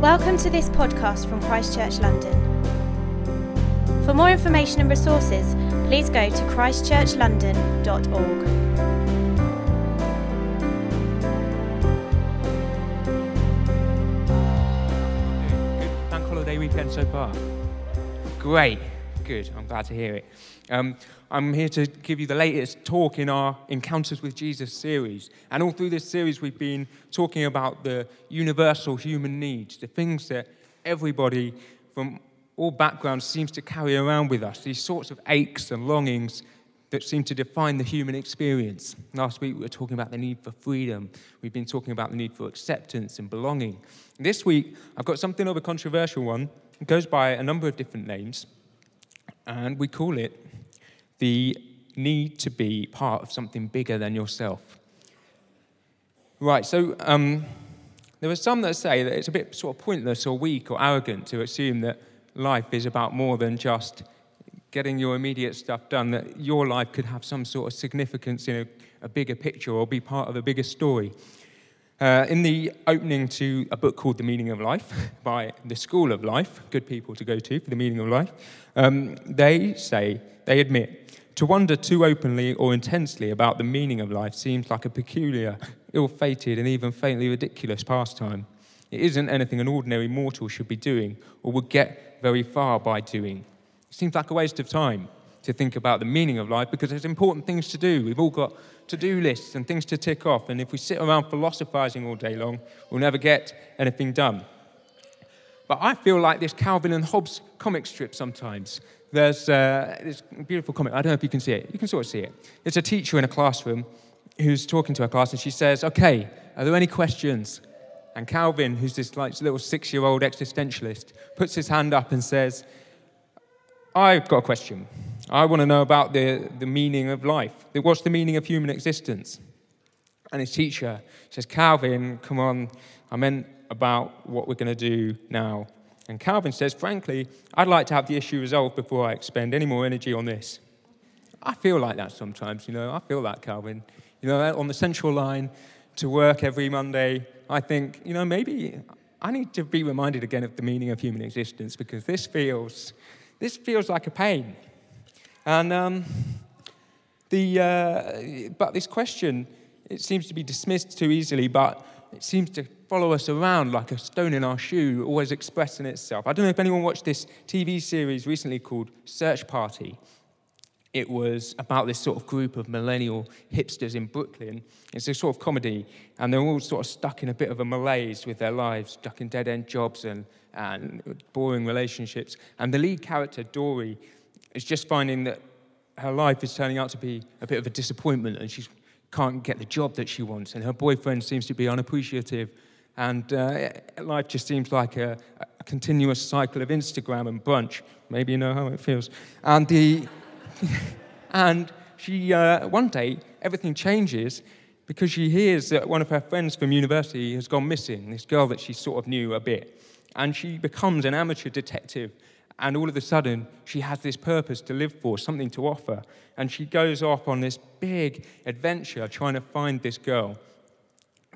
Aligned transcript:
Welcome 0.00 0.38
to 0.38 0.48
this 0.48 0.70
podcast 0.70 1.28
from 1.28 1.42
Christchurch 1.42 1.98
London. 1.98 2.32
For 4.06 4.14
more 4.14 4.30
information 4.30 4.80
and 4.80 4.88
resources, 4.88 5.54
please 5.88 6.08
go 6.08 6.30
to 6.30 6.42
christchurchlondon.org. 6.54 8.40
Good 15.78 16.10
bank 16.10 16.26
holiday 16.28 16.56
weekend 16.56 16.90
so 16.90 17.04
far? 17.04 17.30
Great, 18.38 18.78
good. 19.30 19.48
I'm 19.56 19.68
glad 19.68 19.84
to 19.84 19.94
hear 19.94 20.16
it. 20.16 20.24
Um, 20.70 20.96
I'm 21.30 21.54
here 21.54 21.68
to 21.68 21.86
give 21.86 22.18
you 22.18 22.26
the 22.26 22.34
latest 22.34 22.84
talk 22.84 23.16
in 23.16 23.28
our 23.28 23.56
Encounters 23.68 24.22
with 24.22 24.34
Jesus 24.34 24.72
series. 24.72 25.30
And 25.52 25.62
all 25.62 25.70
through 25.70 25.90
this 25.90 26.10
series, 26.10 26.40
we've 26.40 26.58
been 26.58 26.88
talking 27.12 27.44
about 27.44 27.84
the 27.84 28.08
universal 28.28 28.96
human 28.96 29.38
needs, 29.38 29.76
the 29.76 29.86
things 29.86 30.26
that 30.30 30.48
everybody 30.84 31.54
from 31.94 32.18
all 32.56 32.72
backgrounds 32.72 33.24
seems 33.24 33.52
to 33.52 33.62
carry 33.62 33.96
around 33.96 34.30
with 34.30 34.42
us, 34.42 34.64
these 34.64 34.82
sorts 34.82 35.12
of 35.12 35.20
aches 35.28 35.70
and 35.70 35.86
longings 35.86 36.42
that 36.90 37.04
seem 37.04 37.22
to 37.22 37.34
define 37.36 37.76
the 37.76 37.84
human 37.84 38.16
experience. 38.16 38.96
Last 39.14 39.40
week, 39.40 39.54
we 39.54 39.60
were 39.60 39.68
talking 39.68 39.94
about 39.94 40.10
the 40.10 40.18
need 40.18 40.40
for 40.40 40.50
freedom. 40.50 41.08
We've 41.40 41.52
been 41.52 41.66
talking 41.66 41.92
about 41.92 42.10
the 42.10 42.16
need 42.16 42.34
for 42.34 42.48
acceptance 42.48 43.20
and 43.20 43.30
belonging. 43.30 43.78
This 44.18 44.44
week, 44.44 44.74
I've 44.96 45.04
got 45.04 45.20
something 45.20 45.46
of 45.46 45.56
a 45.56 45.60
controversial 45.60 46.24
one. 46.24 46.50
It 46.80 46.88
goes 46.88 47.06
by 47.06 47.30
a 47.30 47.44
number 47.44 47.68
of 47.68 47.76
different 47.76 48.08
names, 48.08 48.46
and 49.46 49.78
we 49.78 49.88
call 49.88 50.18
it 50.18 50.46
the 51.18 51.56
need 51.96 52.38
to 52.38 52.50
be 52.50 52.86
part 52.86 53.22
of 53.22 53.32
something 53.32 53.66
bigger 53.66 53.98
than 53.98 54.14
yourself. 54.14 54.78
Right, 56.38 56.64
so 56.64 56.96
um, 57.00 57.44
there 58.20 58.30
are 58.30 58.36
some 58.36 58.62
that 58.62 58.76
say 58.76 59.02
that 59.02 59.12
it's 59.12 59.28
a 59.28 59.32
bit 59.32 59.54
sort 59.54 59.76
of 59.76 59.82
pointless 59.82 60.26
or 60.26 60.38
weak 60.38 60.70
or 60.70 60.80
arrogant 60.82 61.26
to 61.28 61.42
assume 61.42 61.80
that 61.82 62.00
life 62.34 62.72
is 62.72 62.86
about 62.86 63.14
more 63.14 63.36
than 63.36 63.58
just 63.58 64.02
getting 64.70 64.98
your 64.98 65.16
immediate 65.16 65.54
stuff 65.56 65.88
done, 65.88 66.10
that 66.12 66.38
your 66.40 66.66
life 66.66 66.92
could 66.92 67.04
have 67.04 67.24
some 67.24 67.44
sort 67.44 67.72
of 67.72 67.78
significance 67.78 68.48
in 68.48 68.56
a, 68.56 68.66
a 69.04 69.08
bigger 69.08 69.34
picture 69.34 69.72
or 69.72 69.86
be 69.86 70.00
part 70.00 70.28
of 70.28 70.36
a 70.36 70.42
bigger 70.42 70.62
story. 70.62 71.12
Uh, 72.00 72.24
in 72.30 72.42
the 72.42 72.72
opening 72.86 73.28
to 73.28 73.66
a 73.70 73.76
book 73.76 73.94
called 73.94 74.16
The 74.16 74.22
Meaning 74.22 74.48
of 74.48 74.58
Life 74.58 74.90
by 75.22 75.52
the 75.66 75.76
School 75.76 76.12
of 76.12 76.24
Life, 76.24 76.62
good 76.70 76.86
people 76.86 77.14
to 77.14 77.24
go 77.24 77.38
to 77.38 77.60
for 77.60 77.68
the 77.68 77.76
meaning 77.76 77.98
of 77.98 78.08
life, 78.08 78.32
um, 78.74 79.16
they 79.26 79.74
say, 79.74 80.18
they 80.46 80.60
admit 80.60 81.20
to 81.34 81.44
wonder 81.44 81.76
too 81.76 82.06
openly 82.06 82.54
or 82.54 82.72
intensely 82.72 83.30
about 83.30 83.58
the 83.58 83.64
meaning 83.64 84.00
of 84.00 84.10
life 84.10 84.34
seems 84.34 84.70
like 84.70 84.86
a 84.86 84.90
peculiar, 84.90 85.58
ill 85.92 86.08
fated, 86.08 86.58
and 86.58 86.66
even 86.66 86.90
faintly 86.90 87.28
ridiculous 87.28 87.84
pastime. 87.84 88.46
It 88.90 89.00
isn't 89.00 89.28
anything 89.28 89.60
an 89.60 89.68
ordinary 89.68 90.08
mortal 90.08 90.48
should 90.48 90.68
be 90.68 90.76
doing 90.76 91.18
or 91.42 91.52
would 91.52 91.68
get 91.68 92.18
very 92.22 92.42
far 92.42 92.80
by 92.80 93.00
doing. 93.00 93.44
It 93.90 93.94
seems 93.94 94.14
like 94.14 94.30
a 94.30 94.34
waste 94.34 94.58
of 94.58 94.70
time 94.70 95.08
to 95.42 95.52
think 95.52 95.76
about 95.76 96.00
the 96.00 96.06
meaning 96.06 96.38
of 96.38 96.50
life 96.50 96.70
because 96.70 96.90
there's 96.90 97.04
important 97.04 97.46
things 97.46 97.68
to 97.68 97.78
do. 97.78 98.04
We've 98.04 98.20
all 98.20 98.30
got 98.30 98.52
to 98.88 98.96
do 98.96 99.20
lists 99.20 99.54
and 99.54 99.66
things 99.66 99.84
to 99.86 99.96
tick 99.96 100.26
off, 100.26 100.48
and 100.48 100.60
if 100.60 100.72
we 100.72 100.78
sit 100.78 100.98
around 100.98 101.30
philosophizing 101.30 102.06
all 102.06 102.16
day 102.16 102.36
long, 102.36 102.58
we'll 102.90 103.00
never 103.00 103.18
get 103.18 103.74
anything 103.78 104.12
done. 104.12 104.44
But 105.68 105.78
I 105.80 105.94
feel 105.94 106.20
like 106.20 106.40
this 106.40 106.52
Calvin 106.52 106.92
and 106.92 107.04
Hobbes 107.04 107.40
comic 107.58 107.86
strip 107.86 108.14
sometimes 108.14 108.80
there's 109.12 109.48
uh, 109.48 109.98
this 110.02 110.22
beautiful 110.46 110.72
comic. 110.74 110.92
I 110.92 111.02
don't 111.02 111.10
know 111.10 111.14
if 111.14 111.22
you 111.22 111.28
can 111.28 111.40
see 111.40 111.52
it. 111.52 111.70
You 111.72 111.78
can 111.78 111.88
sort 111.88 112.04
of 112.06 112.10
see 112.10 112.20
it. 112.20 112.32
It's 112.64 112.76
a 112.76 112.82
teacher 112.82 113.18
in 113.18 113.24
a 113.24 113.28
classroom 113.28 113.84
who's 114.38 114.66
talking 114.66 114.94
to 114.94 115.02
her 115.02 115.08
class, 115.08 115.32
and 115.32 115.40
she 115.40 115.50
says, 115.50 115.84
"Okay, 115.84 116.28
are 116.56 116.64
there 116.64 116.74
any 116.74 116.86
questions?" 116.86 117.60
And 118.16 118.26
Calvin, 118.26 118.76
who's 118.76 118.94
this 118.94 119.16
like 119.16 119.40
little 119.40 119.58
six-year-old 119.58 120.22
existentialist, 120.22 121.12
puts 121.36 121.54
his 121.54 121.68
hand 121.68 121.92
up 121.92 122.12
and 122.12 122.22
says, 122.22 122.64
"I've 123.94 124.28
got 124.28 124.38
a 124.38 124.42
question. 124.42 124.86
I 125.30 125.44
want 125.44 125.60
to 125.60 125.66
know 125.66 125.80
about 125.80 126.12
the, 126.12 126.48
the 126.58 126.66
meaning 126.66 127.08
of 127.08 127.24
life. 127.24 127.54
What's 127.72 128.02
the 128.02 128.10
meaning 128.10 128.36
of 128.36 128.46
human 128.46 128.70
existence?" 128.70 129.40
And 130.32 130.40
his 130.40 130.52
teacher 130.52 131.00
says, 131.30 131.46
"Calvin, 131.46 132.18
come 132.18 132.38
on. 132.38 132.68
I 133.10 133.16
meant 133.16 133.46
about 133.70 134.28
what 134.28 134.48
we're 134.48 134.54
going 134.54 134.74
to 134.76 134.88
do 134.90 135.16
now." 135.28 135.66
And 136.10 136.18
Calvin 136.18 136.50
says, 136.50 136.74
frankly, 136.74 137.28
I'd 137.54 137.68
like 137.68 137.86
to 137.86 137.94
have 137.94 138.08
the 138.08 138.16
issue 138.16 138.40
resolved 138.40 138.74
before 138.74 139.08
I 139.08 139.12
expend 139.12 139.54
any 139.54 139.64
more 139.64 139.86
energy 139.86 140.12
on 140.12 140.24
this. 140.24 140.58
I 141.40 141.54
feel 141.54 141.78
like 141.78 141.96
that 141.98 142.10
sometimes, 142.10 142.66
you 142.66 142.74
know. 142.74 142.90
I 142.90 142.98
feel 142.98 143.22
that, 143.22 143.42
Calvin. 143.42 143.84
You 144.20 144.28
know, 144.28 144.58
on 144.58 144.66
the 144.66 144.74
central 144.74 145.12
line 145.12 145.50
to 145.96 146.10
work 146.10 146.42
every 146.42 146.68
Monday, 146.68 147.28
I 147.48 147.60
think, 147.60 148.00
you 148.04 148.12
know, 148.12 148.24
maybe 148.24 148.80
I 149.22 149.30
need 149.30 149.52
to 149.54 149.64
be 149.64 149.84
reminded 149.84 150.24
again 150.24 150.42
of 150.42 150.56
the 150.56 150.62
meaning 150.62 150.90
of 150.90 150.98
human 150.98 151.22
existence 151.22 151.76
because 151.76 152.04
this 152.04 152.26
feels, 152.26 152.92
this 153.38 153.56
feels 153.56 153.88
like 153.88 154.08
a 154.08 154.10
pain. 154.10 154.56
And 155.46 155.72
um, 155.72 156.04
the, 157.30 157.60
uh, 157.60 158.50
but 158.58 158.74
this 158.74 158.86
question, 158.86 159.46
it 159.88 160.00
seems 160.00 160.26
to 160.28 160.34
be 160.34 160.42
dismissed 160.42 160.98
too 160.98 161.10
easily, 161.10 161.48
but 161.48 161.84
it 162.12 162.22
seems 162.22 162.50
to 162.50 162.64
follow 162.88 163.12
us 163.12 163.28
around 163.28 163.72
like 163.72 163.92
a 163.92 163.98
stone 163.98 164.34
in 164.34 164.42
our 164.42 164.58
shoe, 164.58 165.04
always 165.06 165.30
expressing 165.30 165.86
itself. 165.86 166.26
I 166.26 166.32
don't 166.32 166.44
know 166.44 166.50
if 166.50 166.58
anyone 166.58 166.82
watched 166.82 167.04
this 167.04 167.26
TV 167.46 167.80
series 167.80 168.26
recently 168.26 168.58
called 168.58 168.90
Search 169.04 169.46
Party. 169.46 169.96
It 170.92 171.08
was 171.08 171.54
about 171.56 171.86
this 171.86 172.00
sort 172.00 172.16
of 172.16 172.26
group 172.26 172.56
of 172.56 172.68
millennial 172.68 173.28
hipsters 173.52 173.94
in 173.94 174.06
Brooklyn. 174.06 174.60
It's 174.92 175.06
a 175.06 175.14
sort 175.14 175.36
of 175.36 175.40
comedy, 175.40 175.86
and 176.18 176.32
they're 176.34 176.40
all 176.40 176.58
sort 176.58 176.84
of 176.84 176.90
stuck 176.90 177.22
in 177.22 177.28
a 177.28 177.34
bit 177.34 177.48
of 177.48 177.60
a 177.60 177.64
malaise 177.64 178.26
with 178.26 178.38
their 178.38 178.50
lives, 178.50 178.94
stuck 178.94 179.20
in 179.20 179.28
dead 179.28 179.46
end 179.46 179.68
jobs 179.68 180.04
and, 180.04 180.24
and 180.52 181.22
boring 181.32 181.64
relationships. 181.64 182.36
And 182.58 182.74
the 182.74 182.78
lead 182.78 183.02
character, 183.02 183.44
Dory, 183.44 183.98
is 184.54 184.64
just 184.64 184.88
finding 184.88 185.24
that 185.24 185.40
her 185.98 186.12
life 186.12 186.42
is 186.42 186.54
turning 186.54 186.78
out 186.78 186.90
to 186.90 186.96
be 186.96 187.22
a 187.40 187.46
bit 187.46 187.58
of 187.58 187.66
a 187.66 187.70
disappointment, 187.70 188.38
and 188.38 188.50
she 188.50 188.64
can't 189.10 189.42
get 189.42 189.58
the 189.58 189.64
job 189.64 189.94
that 189.94 190.08
she 190.08 190.22
wants, 190.22 190.54
and 190.54 190.64
her 190.64 190.72
boyfriend 190.72 191.22
seems 191.22 191.46
to 191.46 191.54
be 191.54 191.68
unappreciative, 191.68 192.50
and 192.96 193.32
uh, 193.32 193.70
life 193.98 194.28
just 194.28 194.46
seems 194.46 194.72
like 194.72 194.96
a, 194.96 195.16
a, 195.40 195.64
continuous 195.64 196.20
cycle 196.20 196.60
of 196.60 196.68
Instagram 196.68 197.28
and 197.28 197.42
brunch. 197.42 197.82
Maybe 198.08 198.32
you 198.32 198.38
know 198.38 198.52
how 198.52 198.66
it 198.66 198.80
feels. 198.80 199.10
And 199.44 199.66
the 199.68 200.06
and 201.30 201.72
she 201.96 202.32
uh, 202.32 202.66
one 202.68 202.88
day 202.88 203.18
everything 203.42 203.74
changes 203.74 204.42
because 204.86 205.10
she 205.10 205.30
hears 205.30 205.68
that 205.68 205.88
one 205.88 206.02
of 206.02 206.08
her 206.08 206.20
friends 206.20 206.56
from 206.56 206.72
university 206.72 207.34
has 207.34 207.46
gone 207.46 207.68
missing. 207.68 208.10
This 208.10 208.26
girl 208.26 208.46
that 208.48 208.58
she 208.58 208.72
sort 208.72 208.98
of 208.98 209.08
knew 209.08 209.34
a 209.34 209.40
bit, 209.40 209.80
and 210.16 210.34
she 210.34 210.58
becomes 210.58 211.04
an 211.04 211.14
amateur 211.14 211.48
detective 211.48 212.10
and 212.60 212.76
all 212.76 212.88
of 212.88 212.96
a 212.96 213.00
sudden, 213.00 213.46
she 213.64 213.80
has 213.80 214.00
this 214.00 214.16
purpose 214.16 214.60
to 214.62 214.74
live 214.74 214.92
for, 214.92 215.18
something 215.18 215.50
to 215.50 215.66
offer. 215.66 216.02
And 216.36 216.50
she 216.50 216.66
goes 216.66 217.02
off 217.02 217.26
on 217.26 217.40
this 217.40 217.58
big 217.80 218.26
adventure 218.46 219.08
trying 219.08 219.34
to 219.34 219.40
find 219.40 219.80
this 219.82 219.98
girl. 219.98 220.38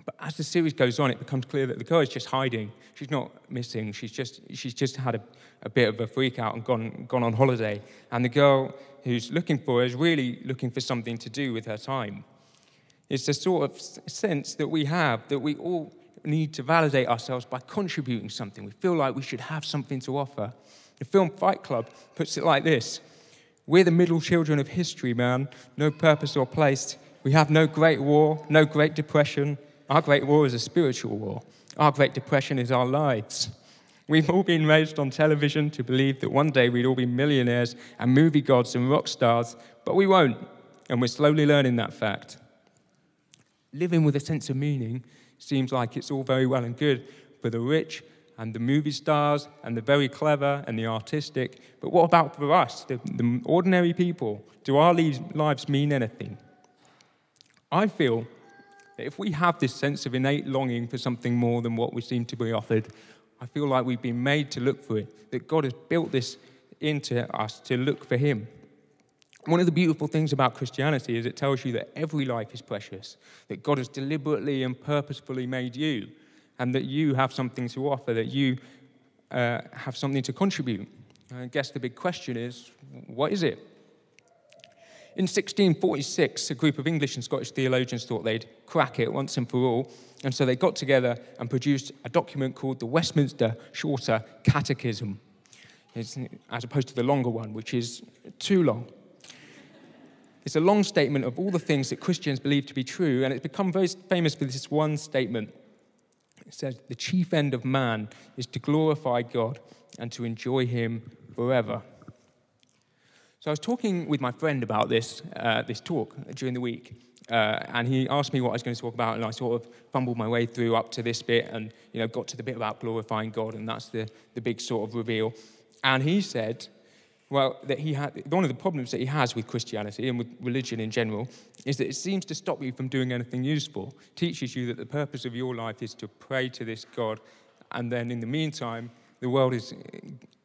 But 0.05 0.15
as 0.21 0.37
the 0.37 0.45
series 0.45 0.75
goes 0.75 0.99
on, 0.99 1.11
it 1.11 1.19
becomes 1.19 1.47
clear 1.47 1.67
that 1.67 1.79
the 1.79 1.85
girl 1.85 2.01
is 2.01 2.11
just 2.11 2.27
hiding. 2.27 2.73
She's 2.95 3.11
not 3.11 3.31
missing. 3.51 3.93
She's 3.93 4.13
just, 4.13 4.41
she's 4.53 4.75
just 4.75 4.97
had 4.97 5.15
a, 5.15 5.21
a 5.63 5.71
bit 5.71 5.89
of 5.89 5.99
a 6.01 6.07
freak 6.07 6.39
out 6.39 6.55
and 6.55 6.63
gone, 6.63 7.07
gone 7.09 7.23
on 7.23 7.33
holiday. 7.33 7.81
And 8.13 8.25
the 8.25 8.29
girl 8.29 8.75
who's 9.03 9.33
looking 9.33 9.59
for 9.59 9.81
her 9.81 9.87
is 9.87 9.95
really 9.95 10.41
looking 10.45 10.71
for 10.71 10.81
something 10.81 11.17
to 11.19 11.31
do 11.31 11.53
with 11.53 11.65
her 11.67 11.79
time. 11.79 12.25
It's 13.09 13.27
the 13.27 13.35
sort 13.35 13.71
of 13.71 13.81
sense 13.81 14.55
that 14.57 14.69
we 14.69 14.85
have 14.87 15.27
that 15.29 15.39
we 15.39 15.57
all 15.57 15.93
need 16.25 16.55
to 16.55 16.63
validate 16.63 17.09
ourselves 17.09 17.45
by 17.45 17.61
contributing 17.61 18.31
something. 18.31 18.65
We 18.65 18.73
feel 18.73 18.95
like 18.95 19.15
we 19.15 19.23
should 19.23 19.41
have 19.41 19.65
something 19.65 20.01
to 20.01 20.19
offer. 20.19 20.53
The 21.05 21.11
film 21.11 21.29
Fight 21.29 21.63
Club 21.63 21.91
puts 22.15 22.39
it 22.39 22.45
like 22.45 22.65
this 22.65 23.01
We're 23.67 23.85
the 23.85 23.91
middle 23.91 24.23
children 24.23 24.59
of 24.59 24.69
history, 24.69 25.13
man. 25.13 25.49
No 25.77 25.91
purpose 25.91 26.35
or 26.35 26.47
place. 26.47 26.97
We 27.25 27.33
have 27.33 27.51
no 27.51 27.67
great 27.67 28.01
war, 28.01 28.43
no 28.49 28.65
great 28.65 28.95
depression. 28.95 29.59
Our 29.91 30.01
great 30.01 30.27
war 30.27 30.47
is 30.47 30.55
a 30.55 30.59
spiritual 30.59 31.19
war. 31.19 31.43
Our 31.77 31.93
great 31.93 32.15
depression 32.15 32.59
is 32.59 32.73
our 32.73 32.87
lives. 32.87 33.51
We've 34.09 34.31
all 34.31 34.43
been 34.43 34.65
raised 34.67 34.99
on 34.99 35.11
television 35.11 35.69
to 35.73 35.85
believe 35.85 36.21
that 36.21 36.31
one 36.31 36.51
day 36.51 36.71
we'd 36.71 36.87
all 36.87 36.95
be 36.95 37.05
millionaires 37.05 37.77
and 37.99 38.15
movie 38.15 38.41
gods 38.41 38.75
and 38.75 38.91
rock 38.91 39.07
stars, 39.07 39.57
but 39.85 39.97
we 39.97 40.07
won't, 40.07 40.39
and 40.89 41.03
we're 41.03 41.09
slowly 41.09 41.45
learning 41.45 41.77
that 41.77 41.93
fact. 41.93 42.39
Living 43.75 44.05
with 44.05 44.17
a 44.17 44.21
sense 44.21 44.49
of 44.49 44.57
meaning 44.57 45.05
seems 45.37 45.71
like 45.71 45.99
it's 45.99 46.11
all 46.11 46.23
very 46.23 46.47
well 46.47 46.65
and 46.65 46.79
good 46.79 47.07
for 47.43 47.51
the 47.51 47.61
rich 47.61 48.03
and 48.39 48.55
the 48.55 48.59
movie 48.59 48.91
stars 48.91 49.49
and 49.63 49.77
the 49.77 49.81
very 49.81 50.09
clever 50.09 50.65
and 50.67 50.79
the 50.79 50.87
artistic. 50.87 51.61
But 51.81 51.93
what 51.93 52.05
about 52.05 52.37
for 52.37 52.53
us, 52.53 52.85
the, 52.85 53.01
the 53.05 53.41
ordinary 53.45 53.93
people? 53.93 54.45
Do 54.65 54.77
our 54.77 54.95
lives 54.95 55.69
mean 55.69 55.93
anything? 55.93 56.39
I 57.71 57.87
feel 57.87 58.27
that 58.97 59.07
if 59.07 59.19
we 59.19 59.33
have 59.33 59.59
this 59.59 59.75
sense 59.75 60.07
of 60.07 60.15
innate 60.15 60.47
longing 60.47 60.89
for 60.89 60.99
something 60.99 61.35
more 61.35 61.63
than 61.63 61.77
what 61.77 61.93
we 61.93 62.03
seem 62.03 62.25
to 62.27 62.37
be 62.37 62.53
offered, 62.53 62.89
I 63.41 63.47
feel 63.47 63.67
like 63.67 63.85
we've 63.85 64.01
been 64.01 64.23
made 64.23 64.51
to 64.53 64.61
look 64.61 64.83
for 64.83 64.99
it, 64.99 65.31
that 65.31 65.49
God 65.49 65.65
has 65.65 65.73
built 65.89 66.13
this 66.13 66.37
into 66.81 67.29
us 67.37 67.61
to 67.61 67.77
look 67.77 68.05
for 68.05 68.17
Him. 68.17 68.47
One 69.47 69.61
of 69.61 69.67
the 69.67 69.73
beautiful 69.73 70.07
things 70.07 70.33
about 70.33 70.55
Christianity 70.55 71.19
is 71.19 71.27
it 71.27 71.37
tells 71.37 71.65
you 71.65 71.73
that 71.73 71.91
every 71.95 72.25
life 72.25 72.55
is 72.55 72.63
precious, 72.63 73.19
that 73.49 73.63
God 73.63 73.79
has 73.79 73.89
deliberately 73.89 74.63
and 74.63 74.81
purposefully 74.81 75.47
made 75.47 75.77
you 75.77 76.09
and 76.59 76.75
that 76.75 76.85
you 76.85 77.15
have 77.15 77.33
something 77.33 77.69
to 77.69 77.91
offer, 77.91 78.15
that 78.15 78.27
you 78.27 78.57
uh, 79.31 79.61
have 79.73 79.97
something 79.97 80.23
to 80.23 80.33
contribute. 80.33 80.89
I 81.35 81.47
guess 81.47 81.71
the 81.71 81.81
big 81.81 81.95
question 81.95 82.37
is 82.37 82.71
what 83.07 83.33
is 83.33 83.43
it? 83.43 83.59
In 85.17 85.25
1646, 85.25 86.51
a 86.51 86.55
group 86.55 86.79
of 86.79 86.89
English 86.89 87.15
and 87.15 87.23
Scottish 87.23 87.53
theologians 87.53 88.05
thought 88.05 88.25
they'd 88.25 88.47
crack 88.67 88.99
it 88.99 89.13
once 89.13 89.37
and 89.37 89.49
for 89.49 89.59
all, 89.59 89.91
and 90.25 90.35
so 90.35 90.45
they 90.45 90.57
got 90.57 90.75
together 90.75 91.17
and 91.39 91.49
produced 91.49 91.93
a 92.05 92.09
document 92.09 92.57
called 92.57 92.81
the 92.81 92.87
Westminster 92.87 93.57
Shorter 93.73 94.25
Catechism, 94.43 95.21
as 95.95 96.65
opposed 96.65 96.89
to 96.89 96.95
the 96.95 97.05
longer 97.05 97.31
one, 97.31 97.53
which 97.53 97.75
is 97.75 98.03
too 98.41 98.65
long. 98.65 98.89
It's 100.45 100.57
a 100.57 100.61
long 100.61 100.83
statement 100.83 101.25
of 101.25 101.39
all 101.39 101.51
the 101.51 101.59
things 101.59 101.91
that 101.91 102.01
Christians 102.01 102.41
believe 102.41 102.67
to 102.67 102.75
be 102.75 102.85
true, 102.85 103.25
and 103.25 103.33
it's 103.33 103.43
become 103.43 103.73
very 103.73 103.87
famous 103.87 104.35
for 104.35 104.45
this 104.47 104.71
one 104.71 104.97
statement. 104.97 105.55
It 106.47 106.55
says, 106.55 106.81
The 106.89 106.95
chief 106.95 107.33
end 107.33 107.55
of 107.55 107.65
man 107.65 108.09
is 108.37 108.47
to 108.49 108.59
glorify 108.59 109.23
God 109.23 109.59
and 109.99 110.11
to 110.13 110.25
enjoy 110.25 110.67
Him 110.67 111.11
forever. 111.35 111.83
So 113.41 113.51
I 113.51 113.53
was 113.53 113.61
talking 113.61 114.09
with 114.09 114.21
my 114.21 114.33
friend 114.33 114.63
about 114.63 114.89
this, 114.89 115.23
uh, 115.37 115.63
this 115.63 115.81
talk 115.81 116.17
during 116.35 116.55
the 116.55 116.61
week, 116.61 116.95
uh, 117.31 117.61
and 117.69 117.89
he 117.89 118.09
asked 118.09 118.33
me 118.33 118.41
what 118.41 118.51
I 118.51 118.53
was 118.53 118.63
going 118.63 118.75
to 118.75 118.81
talk 118.81 118.95
about, 118.95 119.17
and 119.17 119.25
I 119.25 119.31
sort 119.31 119.61
of 119.61 119.71
fumbled 119.93 120.17
my 120.17 120.29
way 120.29 120.47
through 120.47 120.77
up 120.77 120.91
to 120.93 121.03
this 121.03 121.23
bit 121.23 121.49
and 121.51 121.73
you 121.93 122.01
know, 122.01 122.07
got 122.07 122.27
to 122.29 122.37
the 122.37 122.43
bit 122.43 122.57
about 122.57 122.81
glorifying 122.81 123.31
God, 123.31 123.55
and 123.55 123.69
that's 123.69 123.89
the, 123.89 124.09
the 124.35 124.41
big 124.41 124.61
sort 124.61 124.89
of 124.89 124.95
reveal. 124.95 125.33
And 125.83 126.03
he 126.03 126.21
said, 126.21 126.69
well, 127.35 127.59
that 127.65 127.81
he 127.81 127.95
had, 127.95 128.23
one 128.33 128.45
of 128.45 128.49
the 128.49 128.55
problems 128.55 128.93
that 128.93 129.01
he 129.01 129.07
has 129.07 129.35
with 129.35 129.49
Christianity 129.49 130.09
and 130.09 130.17
with 130.17 130.29
religion 130.41 130.79
in 130.79 130.89
general 130.89 131.27
is 131.67 131.77
that 131.79 131.89
it 131.89 131.97
seems 131.97 132.25
to 132.27 132.35
stop 132.35 132.63
you 132.63 132.71
from 132.71 132.87
doing 132.87 133.11
anything 133.11 133.43
useful. 133.43 133.93
It 134.07 134.15
teaches 134.15 134.55
you 134.55 134.67
that 134.67 134.77
the 134.77 134.87
purpose 134.87 135.25
of 135.25 135.35
your 135.35 135.53
life 135.57 135.83
is 135.83 135.95
to 135.95 136.07
pray 136.07 136.49
to 136.51 136.65
this 136.65 136.85
God, 136.85 137.19
and 137.73 137.91
then 137.91 138.13
in 138.13 138.21
the 138.21 138.27
meantime, 138.29 138.89
the 139.19 139.29
world 139.29 139.53
is 139.53 139.75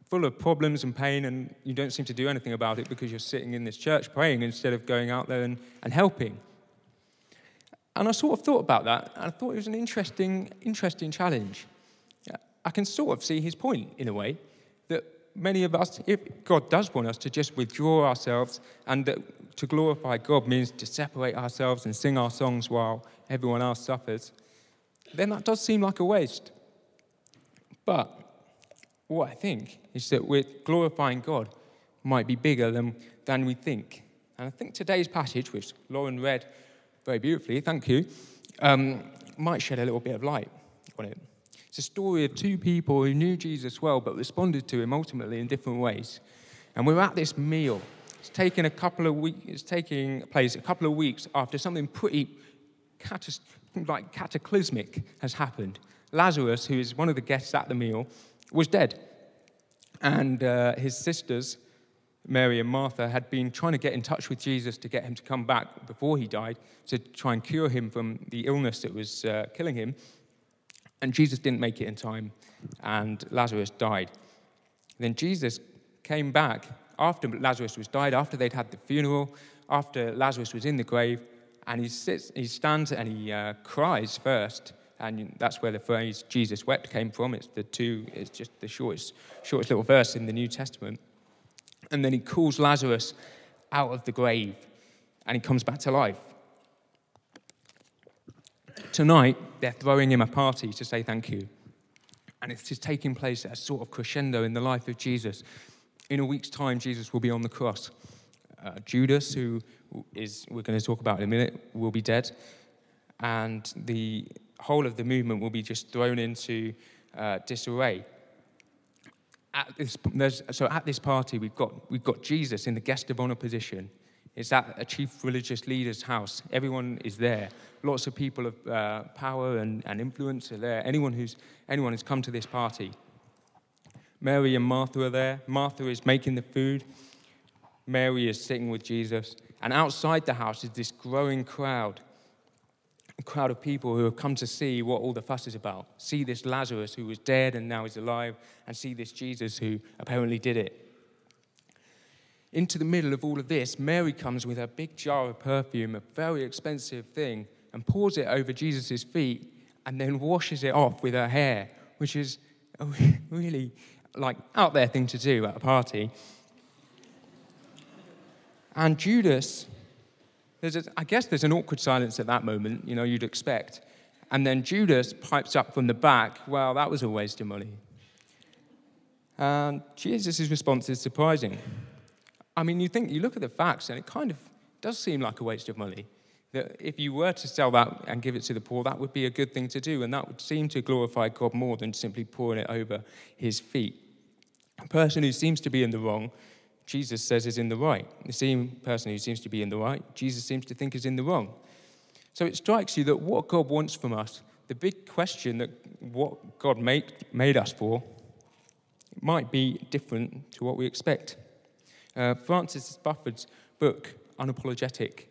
full 0.09 0.25
of 0.25 0.39
problems 0.39 0.83
and 0.83 0.95
pain, 0.95 1.25
and 1.25 1.53
you 1.63 1.75
don't 1.75 1.93
seem 1.93 2.05
to 2.05 2.13
do 2.13 2.27
anything 2.27 2.53
about 2.53 2.79
it 2.79 2.89
because 2.89 3.11
you're 3.11 3.19
sitting 3.19 3.53
in 3.53 3.63
this 3.63 3.77
church 3.77 4.11
praying 4.11 4.41
instead 4.41 4.73
of 4.73 4.87
going 4.87 5.11
out 5.11 5.27
there 5.27 5.43
and, 5.43 5.59
and 5.83 5.93
helping. 5.93 6.39
And 7.95 8.07
I 8.07 8.13
sort 8.13 8.39
of 8.39 8.43
thought 8.43 8.61
about 8.61 8.85
that, 8.85 9.11
and 9.15 9.25
I 9.25 9.29
thought 9.29 9.51
it 9.51 9.57
was 9.57 9.67
an 9.67 9.75
interesting, 9.75 10.49
interesting 10.63 11.11
challenge. 11.11 11.67
I 12.65 12.71
can 12.71 12.83
sort 12.83 13.15
of 13.15 13.23
see 13.23 13.41
his 13.41 13.53
point 13.53 13.93
in 13.99 14.07
a 14.07 14.13
way 14.13 14.37
many 15.35 15.63
of 15.63 15.75
us, 15.75 15.99
if 16.05 16.19
God 16.43 16.69
does 16.69 16.93
want 16.93 17.07
us 17.07 17.17
to 17.19 17.29
just 17.29 17.55
withdraw 17.57 18.05
ourselves 18.05 18.59
and 18.87 19.05
to 19.55 19.67
glorify 19.67 20.17
God 20.17 20.47
means 20.47 20.71
to 20.71 20.85
separate 20.85 21.35
ourselves 21.35 21.85
and 21.85 21.95
sing 21.95 22.17
our 22.17 22.31
songs 22.31 22.69
while 22.69 23.05
everyone 23.29 23.61
else 23.61 23.79
suffers, 23.79 24.31
then 25.13 25.29
that 25.29 25.45
does 25.45 25.61
seem 25.61 25.81
like 25.81 25.99
a 25.99 26.05
waste. 26.05 26.51
But 27.85 28.19
what 29.07 29.29
I 29.29 29.33
think 29.33 29.79
is 29.93 30.09
that 30.09 30.25
we're 30.25 30.45
glorifying 30.63 31.21
God 31.21 31.49
might 32.03 32.27
be 32.27 32.35
bigger 32.35 32.71
than, 32.71 32.95
than 33.25 33.45
we 33.45 33.53
think. 33.53 34.03
And 34.37 34.47
I 34.47 34.51
think 34.51 34.73
today's 34.73 35.07
passage, 35.07 35.51
which 35.51 35.73
Lauren 35.89 36.19
read 36.19 36.45
very 37.05 37.19
beautifully, 37.19 37.59
thank 37.59 37.87
you, 37.87 38.05
um, 38.61 39.03
might 39.37 39.61
shed 39.61 39.79
a 39.79 39.85
little 39.85 39.99
bit 39.99 40.15
of 40.15 40.23
light 40.23 40.49
on 40.97 41.05
it. 41.05 41.17
It's 41.69 41.77
a 41.77 41.83
story 41.83 42.25
of 42.25 42.33
two 42.33 42.57
people 42.57 43.03
who 43.03 43.13
knew 43.13 43.37
Jesus 43.37 43.79
well 43.79 44.01
but 44.01 44.15
responded 44.15 44.67
to 44.69 44.81
him 44.81 44.91
ultimately 44.91 45.39
in 45.39 45.45
different 45.45 45.79
ways. 45.79 46.19
And 46.75 46.85
we're 46.85 46.99
at 46.99 47.15
this 47.15 47.37
meal. 47.37 47.79
It's 48.19 48.29
taking 48.29 48.65
a 48.65 48.71
couple 48.71 49.05
of 49.05 49.15
weeks, 49.15 49.39
it's 49.45 49.61
taking 49.61 50.23
place 50.23 50.55
a 50.55 50.61
couple 50.61 50.87
of 50.87 50.95
weeks 50.95 51.27
after 51.35 51.59
something 51.59 51.85
pretty 51.85 52.27
like 53.87 54.11
cataclysmic 54.11 55.03
has 55.21 55.33
happened. 55.33 55.79
Lazarus, 56.11 56.65
who 56.65 56.79
is 56.79 56.97
one 56.97 57.07
of 57.07 57.13
the 57.13 57.21
guests 57.21 57.53
at 57.53 57.69
the 57.69 57.75
meal, 57.75 58.07
was 58.51 58.67
dead. 58.67 58.99
And 60.01 60.43
uh, 60.43 60.75
his 60.75 60.97
sisters, 60.97 61.57
Mary 62.27 62.59
and 62.59 62.67
Martha, 62.67 63.07
had 63.07 63.29
been 63.29 63.51
trying 63.51 63.73
to 63.73 63.77
get 63.77 63.93
in 63.93 64.01
touch 64.01 64.27
with 64.27 64.39
Jesus 64.39 64.77
to 64.79 64.87
get 64.87 65.03
him 65.03 65.13
to 65.13 65.21
come 65.21 65.45
back 65.45 65.85
before 65.85 66.17
he 66.17 66.27
died 66.27 66.57
to 66.87 66.97
try 66.97 67.33
and 67.33 67.43
cure 67.43 67.69
him 67.69 67.91
from 67.91 68.19
the 68.29 68.41
illness 68.47 68.81
that 68.81 68.93
was 68.93 69.23
uh, 69.25 69.45
killing 69.53 69.75
him. 69.75 69.95
And 71.01 71.13
Jesus 71.13 71.39
didn't 71.39 71.59
make 71.59 71.81
it 71.81 71.87
in 71.87 71.95
time, 71.95 72.31
and 72.83 73.23
Lazarus 73.31 73.69
died. 73.69 74.11
Then 74.99 75.15
Jesus 75.15 75.59
came 76.03 76.31
back 76.31 76.65
after 76.97 77.27
Lazarus 77.29 77.77
was 77.77 77.87
died, 77.87 78.13
after 78.13 78.35
they'd 78.35 78.53
had 78.53 78.69
the 78.71 78.77
funeral, 78.77 79.33
after 79.69 80.13
Lazarus 80.13 80.53
was 80.53 80.65
in 80.65 80.75
the 80.75 80.83
grave, 80.83 81.21
and 81.67 81.81
he, 81.81 81.87
sits, 81.87 82.31
he 82.35 82.45
stands 82.45 82.91
and 82.91 83.07
he 83.07 83.31
uh, 83.31 83.53
cries 83.63 84.17
first 84.17 84.73
and 84.99 85.33
that's 85.39 85.61
where 85.61 85.71
the 85.71 85.79
phrase 85.79 86.23
Jesus 86.27 86.67
wept 86.67 86.89
came 86.89 87.09
from. 87.09 87.33
It's 87.33 87.47
the 87.47 87.63
two, 87.63 88.05
it's 88.13 88.29
just 88.29 88.59
the 88.59 88.67
shortest, 88.67 89.13
shortest 89.43 89.69
little 89.69 89.83
verse 89.83 90.15
in 90.15 90.25
the 90.25 90.33
New 90.33 90.47
Testament. 90.47 90.99
And 91.91 92.03
then 92.03 92.11
he 92.11 92.19
calls 92.19 92.59
Lazarus 92.59 93.13
out 93.71 93.91
of 93.91 94.03
the 94.03 94.11
grave 94.11 94.55
and 95.25 95.35
he 95.35 95.39
comes 95.39 95.63
back 95.63 95.79
to 95.79 95.91
life. 95.91 96.19
Tonight, 98.99 99.37
they're 99.61 99.71
throwing 99.71 100.11
him 100.11 100.21
a 100.21 100.27
party 100.27 100.73
to 100.73 100.83
say 100.83 101.03
thank 101.03 101.29
you. 101.29 101.47
And 102.41 102.51
it's 102.51 102.67
just 102.67 102.83
taking 102.83 103.15
place 103.15 103.45
as 103.45 103.53
a 103.53 103.55
sort 103.55 103.81
of 103.81 103.89
crescendo 103.89 104.43
in 104.43 104.53
the 104.53 104.59
life 104.59 104.89
of 104.89 104.97
Jesus. 104.97 105.41
In 106.09 106.19
a 106.19 106.25
week's 106.25 106.49
time, 106.49 106.79
Jesus 106.79 107.13
will 107.13 107.21
be 107.21 107.31
on 107.31 107.41
the 107.41 107.47
cross. 107.47 107.91
Uh, 108.61 108.71
Judas, 108.83 109.33
who 109.33 109.61
is, 110.13 110.45
we're 110.51 110.63
going 110.63 110.77
to 110.77 110.83
talk 110.83 110.99
about 110.99 111.19
in 111.19 111.23
a 111.23 111.27
minute, 111.27 111.69
will 111.73 111.91
be 111.91 112.01
dead. 112.01 112.29
And 113.21 113.71
the 113.85 114.27
whole 114.59 114.85
of 114.85 114.97
the 114.97 115.05
movement 115.05 115.39
will 115.39 115.49
be 115.49 115.61
just 115.61 115.93
thrown 115.93 116.19
into 116.19 116.73
uh, 117.17 117.39
disarray. 117.47 118.03
At 119.53 119.73
this, 119.77 119.95
so 120.51 120.67
at 120.69 120.83
this 120.83 120.99
party, 120.99 121.39
we've 121.39 121.55
got, 121.55 121.89
we've 121.89 122.03
got 122.03 122.21
Jesus 122.21 122.67
in 122.67 122.73
the 122.73 122.81
guest 122.81 123.09
of 123.09 123.21
honor 123.21 123.35
position. 123.35 123.89
It's 124.39 124.53
at 124.53 124.73
a 124.77 124.85
chief 124.85 125.25
religious 125.25 125.67
leader's 125.67 126.01
house. 126.01 126.41
Everyone 126.53 126.97
is 127.03 127.17
there. 127.17 127.49
Lots 127.83 128.07
of 128.07 128.15
people 128.15 128.47
of 128.47 128.67
uh, 128.67 129.03
power 129.13 129.57
and, 129.57 129.83
and 129.85 129.99
influence 129.99 130.49
are 130.53 130.57
there. 130.57 130.81
Anyone 130.87 131.11
who's, 131.11 131.35
anyone 131.67 131.91
who's 131.91 132.03
come 132.03 132.21
to 132.21 132.31
this 132.31 132.45
party. 132.45 132.93
Mary 134.21 134.55
and 134.55 134.63
Martha 134.63 135.01
are 135.01 135.09
there. 135.09 135.41
Martha 135.45 135.85
is 135.89 136.05
making 136.05 136.35
the 136.35 136.41
food. 136.41 136.85
Mary 137.85 138.29
is 138.29 138.41
sitting 138.41 138.69
with 138.69 138.81
Jesus. 138.81 139.35
And 139.61 139.73
outside 139.73 140.25
the 140.25 140.35
house 140.35 140.63
is 140.63 140.69
this 140.69 140.91
growing 140.91 141.43
crowd 141.43 141.99
a 143.17 143.21
crowd 143.21 143.51
of 143.51 143.61
people 143.61 143.97
who 143.97 144.05
have 144.05 144.15
come 144.15 144.33
to 144.33 144.47
see 144.47 144.81
what 144.81 145.01
all 145.01 145.11
the 145.11 145.21
fuss 145.21 145.45
is 145.45 145.53
about. 145.53 145.85
See 145.97 146.23
this 146.23 146.45
Lazarus 146.45 146.93
who 146.93 147.05
was 147.05 147.17
dead 147.17 147.53
and 147.53 147.67
now 147.67 147.83
is 147.83 147.97
alive, 147.97 148.37
and 148.65 148.77
see 148.77 148.93
this 148.93 149.11
Jesus 149.11 149.57
who 149.57 149.81
apparently 149.99 150.39
did 150.39 150.55
it. 150.55 150.88
Into 152.51 152.77
the 152.77 152.85
middle 152.85 153.13
of 153.13 153.23
all 153.23 153.39
of 153.39 153.47
this, 153.47 153.77
Mary 153.77 154.11
comes 154.11 154.45
with 154.45 154.57
a 154.57 154.67
big 154.67 154.97
jar 154.97 155.29
of 155.29 155.39
perfume, 155.39 155.95
a 155.95 156.01
very 156.15 156.43
expensive 156.43 157.05
thing, 157.07 157.47
and 157.73 157.85
pours 157.85 158.17
it 158.17 158.27
over 158.27 158.51
Jesus' 158.51 159.03
feet 159.03 159.53
and 159.85 159.99
then 160.01 160.19
washes 160.19 160.63
it 160.63 160.73
off 160.73 161.03
with 161.03 161.13
her 161.13 161.27
hair, 161.27 161.69
which 161.97 162.15
is 162.15 162.39
a 162.79 162.87
really 163.29 163.71
like 164.15 164.37
out 164.55 164.73
there 164.73 164.87
thing 164.87 165.05
to 165.07 165.17
do 165.17 165.45
at 165.45 165.55
a 165.55 165.59
party. 165.59 166.09
And 168.75 168.97
Judas 168.97 169.67
there's 170.61 170.75
a, 170.75 170.83
I 170.97 171.03
guess 171.03 171.25
there's 171.25 171.43
an 171.43 171.53
awkward 171.53 171.79
silence 171.79 172.19
at 172.19 172.27
that 172.27 172.43
moment, 172.43 172.87
you 172.87 172.95
know, 172.95 173.03
you'd 173.03 173.23
expect. 173.23 173.81
And 174.31 174.45
then 174.45 174.63
Judas 174.63 175.13
pipes 175.13 175.55
up 175.55 175.73
from 175.73 175.87
the 175.87 175.93
back, 175.93 176.39
well, 176.47 176.73
that 176.73 176.89
was 176.91 177.01
a 177.01 177.09
waste 177.09 177.41
of 177.41 177.47
money. 177.47 177.73
And 179.37 179.81
Jesus' 179.95 180.49
response 180.49 180.89
is 180.89 180.99
surprising. 180.99 181.57
I 182.59 182.63
mean, 182.63 182.79
you 182.79 182.89
think, 182.89 183.09
you 183.09 183.21
look 183.21 183.37
at 183.37 183.41
the 183.41 183.49
facts, 183.49 183.89
and 183.89 183.97
it 183.97 184.05
kind 184.05 184.31
of 184.31 184.37
does 184.81 184.99
seem 184.99 185.21
like 185.21 185.39
a 185.39 185.43
waste 185.43 185.69
of 185.69 185.77
money. 185.77 186.05
That 186.51 186.75
if 186.79 186.99
you 186.99 187.13
were 187.13 187.31
to 187.31 187.47
sell 187.47 187.71
that 187.71 188.03
and 188.07 188.21
give 188.21 188.35
it 188.35 188.41
to 188.43 188.53
the 188.53 188.59
poor, 188.59 188.83
that 188.83 188.99
would 188.99 189.13
be 189.13 189.25
a 189.25 189.29
good 189.29 189.53
thing 189.53 189.67
to 189.69 189.79
do, 189.79 190.03
and 190.03 190.13
that 190.13 190.27
would 190.27 190.41
seem 190.41 190.67
to 190.69 190.81
glorify 190.81 191.29
God 191.29 191.53
more 191.53 191.77
than 191.77 191.93
simply 191.93 192.25
pouring 192.25 192.59
it 192.59 192.67
over 192.69 193.03
his 193.37 193.59
feet. 193.59 193.95
A 194.79 194.87
person 194.87 195.23
who 195.23 195.31
seems 195.31 195.61
to 195.61 195.69
be 195.69 195.83
in 195.83 195.91
the 195.91 195.99
wrong 195.99 196.31
Jesus 196.85 197.23
says 197.23 197.45
is 197.45 197.59
in 197.59 197.69
the 197.69 197.75
right. 197.75 198.07
The 198.25 198.33
same 198.33 198.69
person 198.83 199.11
who 199.11 199.19
seems 199.19 199.39
to 199.41 199.49
be 199.49 199.61
in 199.61 199.69
the 199.69 199.77
right, 199.77 200.03
Jesus 200.15 200.43
seems 200.43 200.65
to 200.65 200.73
think 200.73 200.95
is 200.95 201.05
in 201.05 201.15
the 201.15 201.21
wrong. 201.21 201.53
So 202.33 202.45
it 202.45 202.57
strikes 202.57 202.97
you 202.97 203.03
that 203.03 203.17
what 203.17 203.47
God 203.47 203.69
wants 203.69 203.93
from 203.93 204.11
us, 204.11 204.41
the 204.67 204.73
big 204.73 205.07
question 205.07 205.59
that 205.59 205.69
what 205.99 206.57
God 206.57 206.79
made, 206.79 207.13
made 207.31 207.57
us 207.57 207.71
for, 207.71 208.01
might 209.21 209.51
be 209.51 209.79
different 209.91 210.51
to 210.53 210.63
what 210.63 210.77
we 210.77 210.87
expect. 210.87 211.37
Uh, 212.19 212.35
Francis 212.35 212.97
Spufford's 213.01 213.47
book, 213.79 214.13
Unapologetic, 214.37 215.27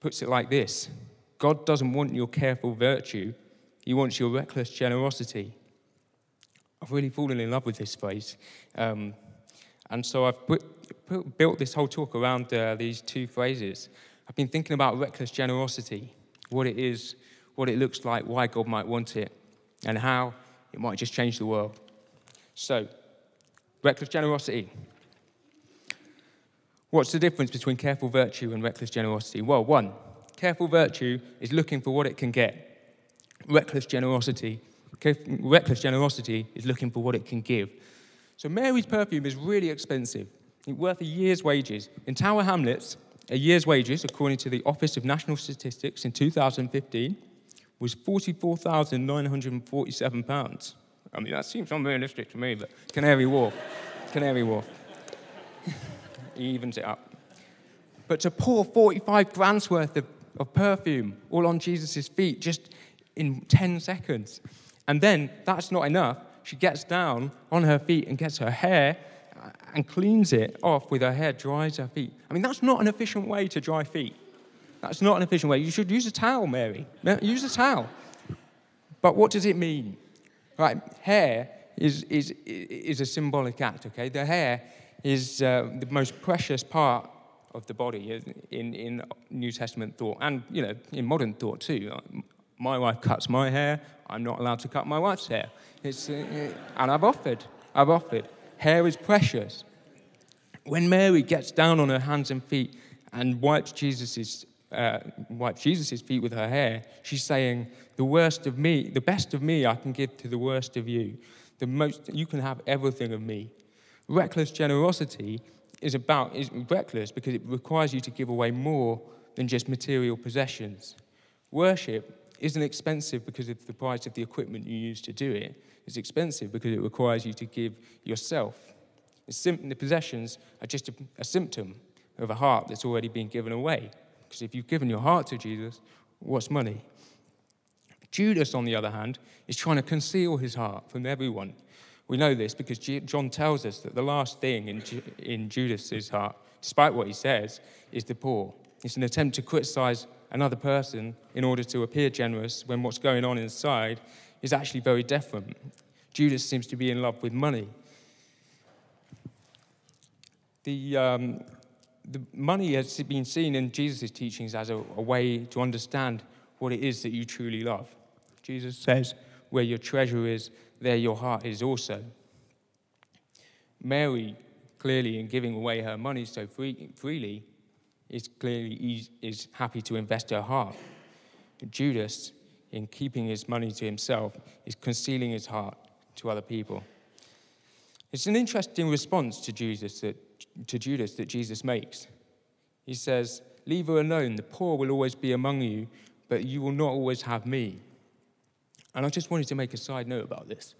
puts 0.00 0.20
it 0.20 0.28
like 0.28 0.50
this 0.50 0.90
God 1.38 1.64
doesn't 1.64 1.94
want 1.94 2.14
your 2.14 2.28
careful 2.28 2.74
virtue, 2.74 3.32
He 3.86 3.94
wants 3.94 4.20
your 4.20 4.28
reckless 4.28 4.68
generosity. 4.68 5.54
I've 6.82 6.92
really 6.92 7.08
fallen 7.08 7.40
in 7.40 7.50
love 7.50 7.64
with 7.64 7.78
this 7.78 7.94
phrase. 7.94 8.36
Um, 8.74 9.14
and 9.88 10.04
so 10.04 10.26
I've 10.26 10.46
put, 10.46 10.62
put, 11.06 11.38
built 11.38 11.58
this 11.58 11.72
whole 11.74 11.88
talk 11.88 12.14
around 12.14 12.52
uh, 12.52 12.74
these 12.74 13.00
two 13.00 13.26
phrases. 13.26 13.88
I've 14.28 14.36
been 14.36 14.48
thinking 14.48 14.74
about 14.74 14.98
reckless 14.98 15.30
generosity, 15.30 16.12
what 16.50 16.66
it 16.66 16.78
is, 16.78 17.16
what 17.54 17.68
it 17.70 17.78
looks 17.78 18.04
like, 18.04 18.24
why 18.24 18.46
God 18.46 18.66
might 18.66 18.86
want 18.86 19.16
it. 19.16 19.32
and 19.86 19.96
how 19.96 20.34
it 20.72 20.80
might 20.80 20.98
just 20.98 21.12
change 21.12 21.38
the 21.38 21.46
world. 21.46 21.80
So, 22.54 22.88
reckless 23.82 24.10
generosity. 24.10 24.70
What's 26.90 27.12
the 27.12 27.20
difference 27.20 27.52
between 27.52 27.76
careful 27.76 28.08
virtue 28.08 28.52
and 28.52 28.62
reckless 28.62 28.90
generosity? 28.90 29.42
Well, 29.42 29.64
one, 29.64 29.92
careful 30.36 30.66
virtue 30.66 31.20
is 31.40 31.52
looking 31.52 31.80
for 31.80 31.92
what 31.92 32.06
it 32.06 32.16
can 32.16 32.32
get. 32.32 32.66
Reckless 33.46 33.86
generosity, 33.86 34.60
reckless 35.40 35.80
generosity 35.80 36.46
is 36.54 36.66
looking 36.66 36.90
for 36.90 37.02
what 37.02 37.14
it 37.14 37.24
can 37.24 37.42
give. 37.42 37.70
So 38.36 38.48
Mary's 38.48 38.86
perfume 38.86 39.24
is 39.24 39.36
really 39.36 39.70
expensive, 39.70 40.26
it's 40.66 40.76
worth 40.76 41.00
a 41.00 41.04
year's 41.04 41.44
wages. 41.44 41.88
In 42.06 42.14
Tower 42.14 42.42
Hamlets, 42.42 42.96
a 43.30 43.36
year's 43.36 43.66
wages, 43.66 44.04
according 44.04 44.38
to 44.38 44.50
the 44.50 44.62
Office 44.66 44.96
of 44.96 45.04
National 45.04 45.36
Statistics 45.36 46.04
in 46.04 46.10
2015, 46.10 47.16
was 47.78 47.94
£44,947. 47.94 50.74
I 51.12 51.20
mean, 51.20 51.32
that 51.32 51.44
seems 51.44 51.72
unrealistic 51.72 52.30
to 52.32 52.38
me, 52.38 52.56
but 52.56 52.70
Canary 52.92 53.26
Wharf, 53.26 53.54
Canary 54.12 54.42
Wharf. 54.42 54.66
evens 56.44 56.78
it 56.78 56.84
up. 56.84 57.14
But 58.08 58.20
to 58.20 58.30
pour 58.30 58.64
45 58.64 59.32
grand's 59.32 59.70
worth 59.70 59.96
of, 59.96 60.06
of 60.38 60.52
perfume 60.52 61.16
all 61.30 61.46
on 61.46 61.58
Jesus' 61.58 62.08
feet 62.08 62.40
just 62.40 62.74
in 63.16 63.42
10 63.42 63.80
seconds. 63.80 64.40
And 64.88 65.00
then 65.00 65.30
that's 65.44 65.70
not 65.70 65.82
enough. 65.82 66.18
She 66.42 66.56
gets 66.56 66.84
down 66.84 67.30
on 67.52 67.62
her 67.62 67.78
feet 67.78 68.08
and 68.08 68.18
gets 68.18 68.38
her 68.38 68.50
hair 68.50 68.96
uh, 69.40 69.50
and 69.74 69.86
cleans 69.86 70.32
it 70.32 70.58
off 70.62 70.90
with 70.90 71.02
her 71.02 71.12
hair, 71.12 71.32
dries 71.32 71.76
her 71.76 71.88
feet. 71.88 72.12
I 72.28 72.34
mean, 72.34 72.42
that's 72.42 72.62
not 72.62 72.80
an 72.80 72.88
efficient 72.88 73.28
way 73.28 73.46
to 73.48 73.60
dry 73.60 73.84
feet. 73.84 74.16
That's 74.80 75.02
not 75.02 75.16
an 75.16 75.22
efficient 75.22 75.50
way. 75.50 75.58
You 75.58 75.70
should 75.70 75.90
use 75.90 76.06
a 76.06 76.10
towel, 76.10 76.46
Mary. 76.46 76.86
Use 77.22 77.44
a 77.44 77.50
towel. 77.50 77.88
But 79.02 79.16
what 79.16 79.30
does 79.30 79.44
it 79.44 79.56
mean? 79.56 79.96
Right, 80.58 80.80
hair 81.00 81.50
is, 81.76 82.02
is, 82.04 82.34
is 82.44 83.00
a 83.00 83.06
symbolic 83.06 83.60
act, 83.60 83.86
okay? 83.86 84.08
The 84.08 84.24
hair 84.24 84.62
is 85.02 85.42
uh, 85.42 85.68
the 85.78 85.86
most 85.90 86.20
precious 86.22 86.62
part 86.62 87.08
of 87.54 87.66
the 87.66 87.74
body 87.74 88.20
in, 88.50 88.74
in 88.74 89.02
New 89.30 89.52
Testament 89.52 89.96
thought 89.96 90.18
and, 90.20 90.42
you 90.50 90.62
know, 90.62 90.74
in 90.92 91.04
modern 91.04 91.34
thought 91.34 91.60
too. 91.60 91.92
My 92.58 92.78
wife 92.78 93.00
cuts 93.00 93.28
my 93.28 93.50
hair. 93.50 93.80
I'm 94.08 94.22
not 94.22 94.38
allowed 94.38 94.58
to 94.60 94.68
cut 94.68 94.86
my 94.86 94.98
wife's 94.98 95.26
hair. 95.26 95.50
It's, 95.82 96.10
uh, 96.10 96.52
and 96.76 96.90
I've 96.90 97.04
offered. 97.04 97.44
I've 97.74 97.88
offered. 97.88 98.28
Hair 98.58 98.86
is 98.86 98.96
precious. 98.96 99.64
When 100.64 100.88
Mary 100.88 101.22
gets 101.22 101.50
down 101.50 101.80
on 101.80 101.88
her 101.88 101.98
hands 101.98 102.30
and 102.30 102.44
feet 102.44 102.76
and 103.12 103.40
wipes 103.40 103.72
Jesus' 103.72 104.44
uh, 104.70 105.00
wipes 105.28 105.62
Jesus' 105.62 106.00
feet 106.00 106.22
with 106.22 106.32
her 106.32 106.48
hair, 106.48 106.82
she's 107.02 107.24
saying, 107.24 107.66
The 107.96 108.04
worst 108.04 108.46
of 108.46 108.58
me, 108.58 108.88
the 108.88 109.00
best 109.00 109.34
of 109.34 109.42
me, 109.42 109.66
I 109.66 109.74
can 109.74 109.92
give 109.92 110.16
to 110.18 110.28
the 110.28 110.38
worst 110.38 110.76
of 110.76 110.88
you. 110.88 111.18
The 111.58 111.66
most, 111.66 112.08
you 112.12 112.26
can 112.26 112.40
have 112.40 112.60
everything 112.66 113.12
of 113.12 113.20
me. 113.20 113.50
Reckless 114.10 114.50
generosity 114.50 115.40
is 115.80 115.94
about 115.94 116.34
is 116.34 116.50
reckless 116.68 117.12
because 117.12 117.32
it 117.32 117.42
requires 117.44 117.94
you 117.94 118.00
to 118.00 118.10
give 118.10 118.28
away 118.28 118.50
more 118.50 119.00
than 119.36 119.46
just 119.46 119.68
material 119.68 120.16
possessions. 120.16 120.96
Worship 121.52 122.34
isn't 122.40 122.60
expensive 122.60 123.24
because 123.24 123.48
of 123.48 123.64
the 123.68 123.72
price 123.72 124.06
of 124.06 124.14
the 124.14 124.22
equipment 124.22 124.66
you 124.66 124.76
use 124.76 125.00
to 125.02 125.12
do 125.12 125.30
it. 125.30 125.62
It's 125.86 125.96
expensive 125.96 126.50
because 126.50 126.72
it 126.72 126.80
requires 126.80 127.24
you 127.24 127.32
to 127.34 127.44
give 127.44 127.74
yourself. 128.02 128.56
The 129.28 129.76
possessions 129.78 130.38
are 130.60 130.66
just 130.66 130.88
a, 130.88 130.94
a 131.18 131.24
symptom 131.24 131.76
of 132.18 132.30
a 132.30 132.34
heart 132.34 132.66
that's 132.66 132.84
already 132.84 133.08
been 133.08 133.28
given 133.28 133.52
away. 133.52 133.92
Because 134.28 134.42
if 134.42 134.56
you've 134.56 134.66
given 134.66 134.90
your 134.90 134.98
heart 134.98 135.28
to 135.28 135.38
Jesus, 135.38 135.80
what's 136.18 136.50
money? 136.50 136.82
Judas, 138.10 138.54
on 138.54 138.64
the 138.64 138.74
other 138.74 138.90
hand, 138.90 139.20
is 139.46 139.54
trying 139.56 139.76
to 139.76 139.82
conceal 139.82 140.36
his 140.36 140.56
heart 140.56 140.90
from 140.90 141.06
everyone. 141.06 141.54
We 142.10 142.16
know 142.16 142.34
this 142.34 142.56
because 142.56 142.80
John 142.80 143.30
tells 143.30 143.64
us 143.64 143.78
that 143.82 143.94
the 143.94 144.02
last 144.02 144.40
thing 144.40 144.66
in, 144.66 144.82
in 145.20 145.48
Judas's 145.48 146.08
heart, 146.08 146.34
despite 146.60 146.92
what 146.92 147.06
he 147.06 147.12
says, 147.12 147.60
is 147.92 148.02
the 148.02 148.16
poor. 148.16 148.52
It's 148.82 148.96
an 148.96 149.04
attempt 149.04 149.36
to 149.36 149.42
criticize 149.42 150.08
another 150.32 150.56
person 150.56 151.14
in 151.36 151.44
order 151.44 151.62
to 151.62 151.84
appear 151.84 152.10
generous 152.10 152.66
when 152.66 152.82
what's 152.82 152.98
going 152.98 153.24
on 153.24 153.38
inside 153.38 154.00
is 154.42 154.52
actually 154.52 154.80
very 154.80 155.04
different. 155.04 155.56
Judas 156.12 156.44
seems 156.44 156.66
to 156.66 156.74
be 156.74 156.90
in 156.90 157.00
love 157.00 157.22
with 157.22 157.32
money. 157.32 157.68
The, 160.64 160.96
um, 160.96 161.44
the 162.10 162.22
money 162.34 162.74
has 162.74 163.00
been 163.04 163.24
seen 163.24 163.54
in 163.54 163.70
Jesus' 163.70 164.10
teachings 164.10 164.56
as 164.56 164.70
a, 164.70 164.74
a 164.74 165.00
way 165.00 165.44
to 165.44 165.60
understand 165.60 166.24
what 166.58 166.72
it 166.72 166.80
is 166.80 167.04
that 167.04 167.12
you 167.12 167.24
truly 167.24 167.62
love. 167.62 167.88
Jesus 168.42 168.76
says, 168.76 169.14
Where 169.50 169.62
your 169.62 169.78
treasure 169.78 170.26
is, 170.26 170.50
there 170.80 170.96
your 170.96 171.16
heart 171.16 171.44
is 171.44 171.62
also. 171.62 172.02
Mary, 173.82 174.36
clearly, 174.78 175.18
in 175.18 175.26
giving 175.26 175.54
away 175.54 175.80
her 175.80 175.96
money 175.96 176.24
so 176.24 176.46
free, 176.46 176.90
freely, 176.94 177.44
is 178.08 178.28
clearly 178.38 179.08
is 179.22 179.48
happy 179.52 179.80
to 179.82 179.96
invest 179.96 180.30
her 180.30 180.42
heart. 180.42 180.74
Judas, 181.70 182.32
in 182.72 182.86
keeping 182.86 183.26
his 183.26 183.48
money 183.48 183.70
to 183.70 183.84
himself, 183.84 184.36
is 184.66 184.74
concealing 184.74 185.30
his 185.30 185.46
heart 185.46 185.76
to 186.16 186.30
other 186.30 186.40
people. 186.40 186.82
It's 188.12 188.26
an 188.26 188.36
interesting 188.36 188.88
response 188.88 189.40
to 189.42 189.52
Jesus 189.52 190.00
that 190.00 190.16
to 190.66 190.78
Judas 190.78 191.14
that 191.14 191.26
Jesus 191.26 191.64
makes. 191.64 192.06
He 192.86 192.94
says, 192.94 193.42
Leave 193.66 193.86
her 193.86 194.00
alone. 194.00 194.36
The 194.36 194.42
poor 194.42 194.76
will 194.76 194.90
always 194.90 195.14
be 195.14 195.32
among 195.32 195.60
you, 195.60 195.86
but 196.28 196.44
you 196.44 196.60
will 196.62 196.72
not 196.72 196.88
always 196.88 197.22
have 197.22 197.46
me. 197.46 197.80
And 198.94 199.06
I 199.06 199.08
just 199.08 199.30
wanted 199.30 199.48
to 199.48 199.54
make 199.54 199.72
a 199.74 199.76
side 199.76 200.08
note 200.08 200.24
about 200.24 200.48
this. 200.48 200.74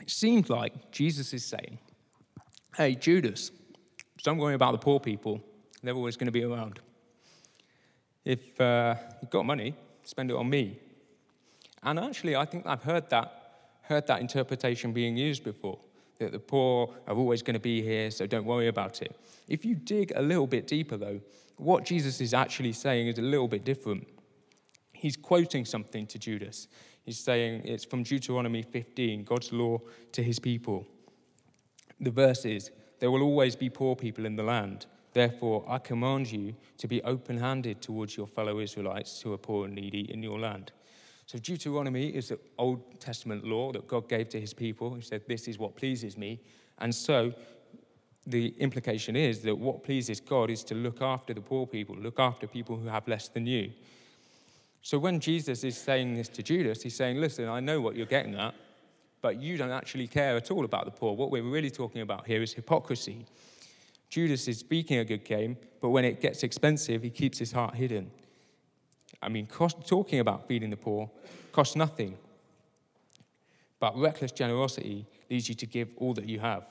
It 0.00 0.10
seems 0.10 0.50
like 0.50 0.90
Jesus 0.90 1.32
is 1.32 1.44
saying, 1.44 1.78
Hey, 2.76 2.94
Judas, 2.94 3.50
don't 4.22 4.38
worry 4.38 4.54
about 4.54 4.72
the 4.72 4.78
poor 4.78 5.00
people. 5.00 5.40
They're 5.82 5.94
always 5.94 6.16
going 6.16 6.26
to 6.26 6.32
be 6.32 6.44
around. 6.44 6.80
If 8.24 8.60
uh, 8.60 8.94
you've 9.20 9.30
got 9.30 9.44
money, 9.44 9.74
spend 10.04 10.30
it 10.30 10.36
on 10.36 10.48
me. 10.48 10.78
And 11.82 11.98
actually, 11.98 12.36
I 12.36 12.44
think 12.44 12.66
I've 12.66 12.82
heard 12.82 13.08
that, 13.10 13.32
heard 13.82 14.06
that 14.06 14.20
interpretation 14.20 14.92
being 14.92 15.16
used 15.16 15.42
before 15.42 15.78
that 16.20 16.32
the 16.32 16.38
poor 16.38 16.94
are 17.08 17.16
always 17.16 17.42
going 17.42 17.54
to 17.54 17.60
be 17.60 17.82
here, 17.82 18.10
so 18.10 18.26
don't 18.26 18.44
worry 18.44 18.68
about 18.68 19.02
it. 19.02 19.18
If 19.48 19.64
you 19.64 19.74
dig 19.74 20.12
a 20.14 20.22
little 20.22 20.46
bit 20.46 20.66
deeper, 20.66 20.96
though, 20.96 21.20
what 21.56 21.84
Jesus 21.84 22.20
is 22.20 22.34
actually 22.34 22.72
saying 22.72 23.08
is 23.08 23.18
a 23.18 23.22
little 23.22 23.48
bit 23.48 23.64
different. 23.64 24.06
He's 25.00 25.16
quoting 25.16 25.64
something 25.64 26.06
to 26.08 26.18
Judas. 26.18 26.68
He's 27.04 27.18
saying 27.18 27.62
it's 27.64 27.86
from 27.86 28.02
Deuteronomy 28.02 28.62
15, 28.62 29.24
God's 29.24 29.50
law 29.50 29.78
to 30.12 30.22
his 30.22 30.38
people. 30.38 30.86
The 31.98 32.10
verse 32.10 32.44
is, 32.44 32.70
There 32.98 33.10
will 33.10 33.22
always 33.22 33.56
be 33.56 33.70
poor 33.70 33.96
people 33.96 34.26
in 34.26 34.36
the 34.36 34.42
land. 34.42 34.84
Therefore, 35.14 35.64
I 35.66 35.78
command 35.78 36.30
you 36.30 36.54
to 36.76 36.86
be 36.86 37.02
open 37.02 37.38
handed 37.38 37.80
towards 37.80 38.14
your 38.14 38.26
fellow 38.26 38.60
Israelites 38.60 39.22
who 39.22 39.32
are 39.32 39.38
poor 39.38 39.64
and 39.64 39.74
needy 39.74 40.12
in 40.12 40.22
your 40.22 40.38
land. 40.38 40.70
So 41.24 41.38
Deuteronomy 41.38 42.08
is 42.08 42.28
the 42.28 42.38
Old 42.58 43.00
Testament 43.00 43.42
law 43.42 43.72
that 43.72 43.88
God 43.88 44.06
gave 44.06 44.28
to 44.28 44.40
his 44.40 44.52
people. 44.52 44.92
He 44.92 45.00
said, 45.00 45.22
This 45.26 45.48
is 45.48 45.58
what 45.58 45.76
pleases 45.76 46.18
me. 46.18 46.40
And 46.76 46.94
so 46.94 47.32
the 48.26 48.48
implication 48.58 49.16
is 49.16 49.40
that 49.40 49.56
what 49.56 49.82
pleases 49.82 50.20
God 50.20 50.50
is 50.50 50.62
to 50.64 50.74
look 50.74 51.00
after 51.00 51.32
the 51.32 51.40
poor 51.40 51.66
people, 51.66 51.96
look 51.96 52.20
after 52.20 52.46
people 52.46 52.76
who 52.76 52.88
have 52.88 53.08
less 53.08 53.28
than 53.28 53.46
you. 53.46 53.72
So 54.82 54.98
when 54.98 55.20
Jesus 55.20 55.62
is 55.64 55.76
saying 55.76 56.14
this 56.14 56.28
to 56.28 56.42
Judas, 56.42 56.82
he's 56.82 56.96
saying, 56.96 57.20
Listen, 57.20 57.48
I 57.48 57.60
know 57.60 57.80
what 57.80 57.96
you're 57.96 58.06
getting 58.06 58.34
at, 58.34 58.54
but 59.20 59.40
you 59.40 59.56
don't 59.56 59.70
actually 59.70 60.06
care 60.06 60.36
at 60.36 60.50
all 60.50 60.64
about 60.64 60.86
the 60.86 60.90
poor. 60.90 61.14
What 61.14 61.30
we're 61.30 61.42
really 61.42 61.70
talking 61.70 62.00
about 62.00 62.26
here 62.26 62.42
is 62.42 62.52
hypocrisy. 62.52 63.26
Judas 64.08 64.48
is 64.48 64.58
speaking 64.58 64.98
a 64.98 65.04
good 65.04 65.24
game, 65.24 65.56
but 65.80 65.90
when 65.90 66.04
it 66.04 66.20
gets 66.20 66.42
expensive, 66.42 67.02
he 67.02 67.10
keeps 67.10 67.38
his 67.38 67.52
heart 67.52 67.74
hidden. 67.74 68.10
I 69.22 69.28
mean, 69.28 69.46
cost, 69.46 69.86
talking 69.86 70.18
about 70.18 70.48
feeding 70.48 70.70
the 70.70 70.76
poor 70.76 71.10
costs 71.52 71.76
nothing. 71.76 72.16
But 73.78 73.98
reckless 73.98 74.32
generosity 74.32 75.06
leads 75.30 75.48
you 75.48 75.54
to 75.56 75.66
give 75.66 75.88
all 75.96 76.14
that 76.14 76.28
you 76.28 76.38
have. 76.40 76.66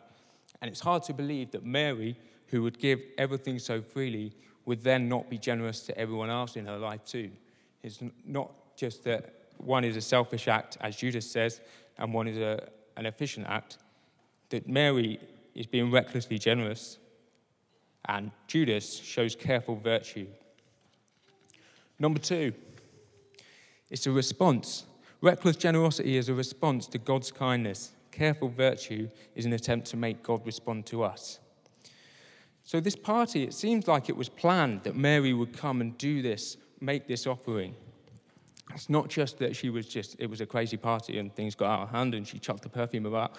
And 0.62 0.70
it's 0.70 0.80
hard 0.80 1.04
to 1.04 1.14
believe 1.14 1.52
that 1.52 1.66
Mary, 1.66 2.18
who 2.48 2.62
would 2.64 2.80
give 2.80 3.02
everything 3.18 3.60
so 3.60 3.82
freely, 3.82 4.34
would 4.66 4.84
then 4.84 5.10
not 5.10 5.30
be 5.30 5.38
generous 5.38 5.82
to 5.82 5.98
everyone 5.98 6.30
else 6.30 6.56
in 6.56 6.66
her 6.66 6.78
life 6.78 7.04
too. 7.06 7.32
It's 7.84 8.00
not 8.26 8.52
just 8.76 9.04
that 9.06 9.36
one 9.58 9.84
is 9.84 9.96
a 9.96 10.02
selfish 10.02 10.48
act, 10.48 10.78
as 10.82 10.96
Judas 10.96 11.30
says, 11.30 11.62
and 11.98 12.14
one 12.14 12.28
is 12.28 12.38
a, 12.38 12.70
an 12.98 13.06
efficient 13.06 13.48
act, 13.48 13.78
that 14.50 14.68
Mary 14.68 15.20
is 15.54 15.68
being 15.68 15.92
recklessly 15.92 16.38
generous, 16.38 16.98
and 18.08 18.32
Judas 18.48 18.98
shows 18.98 19.36
careful 19.36 19.76
virtue. 19.76 20.28
Number 22.00 22.20
two, 22.20 22.54
it's 23.90 24.08
a 24.08 24.12
response. 24.12 24.86
Reckless 25.22 25.58
generosity 25.58 26.16
is 26.16 26.30
a 26.30 26.34
response 26.34 26.88
to 26.88 26.98
God's 26.98 27.32
kindness. 27.32 27.92
Careful 28.12 28.48
virtue 28.48 29.10
is 29.36 29.46
an 29.46 29.54
attempt 29.54 29.88
to 29.88 29.98
make 29.98 30.24
God 30.24 30.46
respond 30.46 30.86
to 30.88 31.04
us. 31.04 31.40
So, 32.64 32.80
this 32.80 32.96
party, 32.96 33.44
it 33.44 33.54
seems 33.54 33.88
like 33.88 34.10
it 34.10 34.16
was 34.16 34.30
planned 34.30 34.84
that 34.84 34.96
Mary 34.96 35.34
would 35.34 35.58
come 35.58 35.82
and 35.82 35.98
do 35.98 36.22
this, 36.22 36.56
make 36.82 37.08
this 37.08 37.28
offering. 37.28 37.76
It's 38.74 38.90
not 38.90 39.10
just 39.10 39.40
that 39.40 39.56
she 39.56 39.70
was 39.70 39.88
just, 39.88 40.16
it 40.20 40.30
was 40.30 40.42
a 40.42 40.46
crazy 40.46 40.78
party 40.78 41.18
and 41.18 41.34
things 41.34 41.56
got 41.56 41.70
out 41.70 41.82
of 41.84 41.90
hand 41.90 42.14
and 42.14 42.28
she 42.28 42.40
chucked 42.40 42.64
the 42.64 42.70
perfume 42.70 43.06
about. 43.06 43.36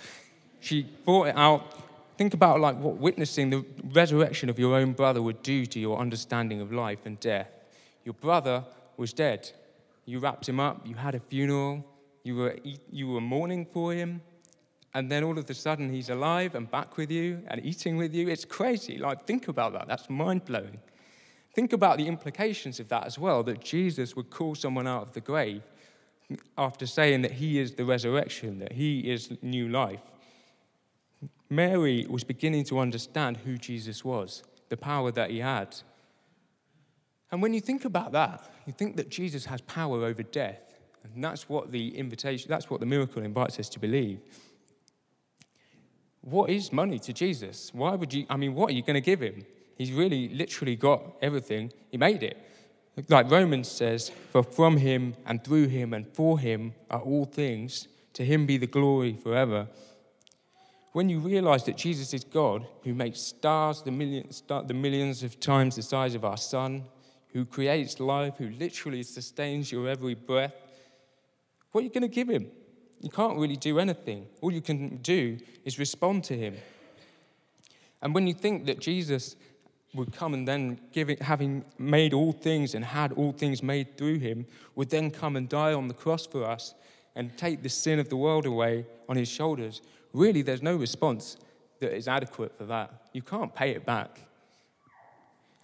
She 0.61 0.83
brought 1.05 1.29
it 1.29 1.37
out. 1.37 1.83
Think 2.17 2.35
about 2.35 2.61
like 2.61 2.77
what 2.79 2.97
witnessing 2.97 3.51
the 3.51 3.65
resurrection 3.93 4.51
of 4.51 4.59
your 4.59 4.75
own 4.75 4.93
brother 4.93 5.23
would 5.23 5.43
do 5.43 5.67
to 5.67 5.81
your 5.81 5.99
understanding 5.99 6.61
of 6.61 6.73
life 6.73 7.07
and 7.07 7.19
death. 7.21 7.49
Your 8.05 8.15
brother 8.15 8.65
was 8.97 9.13
dead. 9.13 9.51
You 10.05 10.19
wrapped 10.19 10.49
him 10.49 10.59
up, 10.59 10.87
you 10.87 10.97
had 10.97 11.15
a 11.15 11.21
funeral, 11.21 11.85
you 12.25 12.35
were, 12.37 12.57
you 12.91 13.09
were 13.09 13.21
mourning 13.21 13.65
for 13.65 13.93
him, 13.93 14.21
and 14.93 15.11
then 15.11 15.23
all 15.23 15.39
of 15.39 15.49
a 15.49 15.55
sudden 15.55 15.93
he's 15.93 16.11
alive 16.11 16.55
and 16.55 16.71
back 16.71 16.97
with 16.97 17.11
you 17.11 17.43
and 17.47 17.65
eating 17.65 17.97
with 17.97 18.15
you. 18.15 18.29
It's 18.29 18.45
crazy. 18.45 18.99
Like, 18.99 19.27
think 19.27 19.49
about 19.49 19.73
that. 19.75 19.87
That's 19.87 20.11
mind 20.11 20.45
blowing. 20.45 20.81
Think 21.55 21.73
about 21.73 21.99
the 21.99 22.07
implications 22.07 22.79
of 22.79 22.89
that 22.89 23.07
as 23.07 23.19
well 23.19 23.43
that 23.43 23.61
Jesus 23.61 24.15
would 24.15 24.31
call 24.31 24.55
someone 24.55 24.87
out 24.87 25.03
of 25.03 25.13
the 25.13 25.21
grave 25.21 25.63
after 26.57 26.87
saying 26.87 27.23
that 27.23 27.33
he 27.33 27.59
is 27.59 27.73
the 27.75 27.85
resurrection, 27.85 28.61
that 28.61 28.73
he 28.73 29.11
is 29.11 29.37
new 29.43 29.69
life. 29.69 30.01
Mary 31.49 32.07
was 32.09 32.23
beginning 32.23 32.63
to 32.65 32.79
understand 32.79 33.39
who 33.39 33.59
Jesus 33.59 34.05
was, 34.05 34.45
the 34.69 34.77
power 34.77 35.11
that 35.11 35.31
he 35.31 35.41
had. 35.41 35.77
And 37.33 37.43
when 37.43 37.53
you 37.53 37.61
think 37.61 37.85
about 37.85 38.13
that, 38.13 38.49
you 38.67 38.73
think 38.73 38.97
that 38.97 39.09
Jesus 39.09 39.45
has 39.47 39.61
power 39.63 40.05
over 40.05 40.23
death. 40.23 40.79
And 41.03 41.25
that's 41.25 41.49
what 41.49 41.73
the 41.73 41.97
invitation, 41.97 42.49
that's 42.49 42.71
what 42.71 42.79
the 42.79 42.87
miracle 42.87 43.23
invites 43.23 43.59
us 43.59 43.69
to 43.71 43.81
believe. 43.81 44.21
What 46.21 46.51
is 46.51 46.73
money 46.73 46.99
to 47.01 47.13
Jesus? 47.13 47.73
Why 47.73 47.95
would 47.95 48.13
you, 48.13 48.27
I 48.29 48.37
mean, 48.37 48.55
what 48.55 48.71
are 48.71 48.75
you 48.75 48.83
going 48.83 48.95
to 48.95 49.01
give 49.01 49.21
him? 49.21 49.45
He's 49.81 49.93
really 49.93 50.29
literally 50.29 50.77
got 50.77 51.15
everything. 51.23 51.73
He 51.91 51.97
made 51.97 52.23
it. 52.23 52.37
Like 53.09 53.31
Romans 53.31 53.67
says, 53.67 54.11
for 54.31 54.43
from 54.43 54.77
him 54.77 55.15
and 55.25 55.43
through 55.43 55.69
him 55.69 55.95
and 55.95 56.07
for 56.07 56.39
him 56.39 56.75
are 56.91 57.01
all 57.01 57.25
things. 57.25 57.89
To 58.13 58.23
him 58.23 58.45
be 58.45 58.59
the 58.59 58.67
glory 58.67 59.15
forever. 59.15 59.69
When 60.93 61.09
you 61.09 61.19
realize 61.19 61.65
that 61.65 61.79
Jesus 61.79 62.13
is 62.13 62.25
God, 62.25 62.67
who 62.85 62.93
makes 62.93 63.21
stars 63.21 63.81
the 63.81 63.91
millions, 63.91 64.43
the 64.47 64.75
millions 64.75 65.23
of 65.23 65.41
times 65.41 65.77
the 65.77 65.83
size 65.83 66.15
of 66.15 66.27
our 66.27 66.37
sun, 66.37 66.85
who 67.33 67.47
creates 67.47 68.01
life, 68.01 68.35
who 68.37 68.51
literally 68.51 69.03
sustains 69.03 69.73
your 69.73 69.89
every 69.89 70.13
breath, 70.15 70.53
what 71.73 71.81
are 71.81 71.85
you 71.85 71.91
going 71.91 72.03
to 72.03 72.09
give 72.09 72.29
him? 72.29 72.51
You 73.01 73.09
can't 73.09 73.39
really 73.39 73.57
do 73.57 73.79
anything. 73.79 74.27
All 74.43 74.53
you 74.53 74.61
can 74.61 74.99
do 74.99 75.39
is 75.65 75.79
respond 75.79 76.25
to 76.25 76.37
him. 76.37 76.57
And 78.03 78.15
when 78.15 78.27
you 78.27 78.35
think 78.35 78.67
that 78.67 78.79
Jesus 78.79 79.37
would 79.95 80.13
come 80.13 80.35
and 80.35 80.47
then, 80.47 80.79
giving, 80.93 81.17
having 81.19 81.65
made 81.79 82.13
all 82.13 82.33
things 82.33 82.75
and 82.75 82.85
had 82.85 83.13
all 83.13 83.33
things 83.33 83.63
made 83.63 83.97
through 83.97 84.19
him, 84.19 84.47
would 84.77 84.91
then 84.91 85.11
come 85.11 85.37
and 85.37 85.49
die 85.49 85.73
on 85.73 85.89
the 85.89 85.95
cross 85.95 86.27
for 86.27 86.45
us 86.45 86.75
and 87.17 87.37
take 87.37 87.63
the 87.63 87.69
sin 87.69 87.99
of 87.99 88.09
the 88.09 88.17
world 88.17 88.47
away 88.47 88.87
on 89.09 89.17
his 89.17 89.29
shoulders. 89.29 89.83
Really, 90.13 90.43
there's 90.43 90.63
no 90.63 90.77
response 90.77 91.37
that 91.81 91.95
is 91.95 92.07
adequate 92.07 92.57
for 92.57 92.65
that. 92.67 93.09
You 93.13 93.23
can't 93.23 93.55
pay 93.55 93.71
it 93.71 93.85
back. 93.85 94.21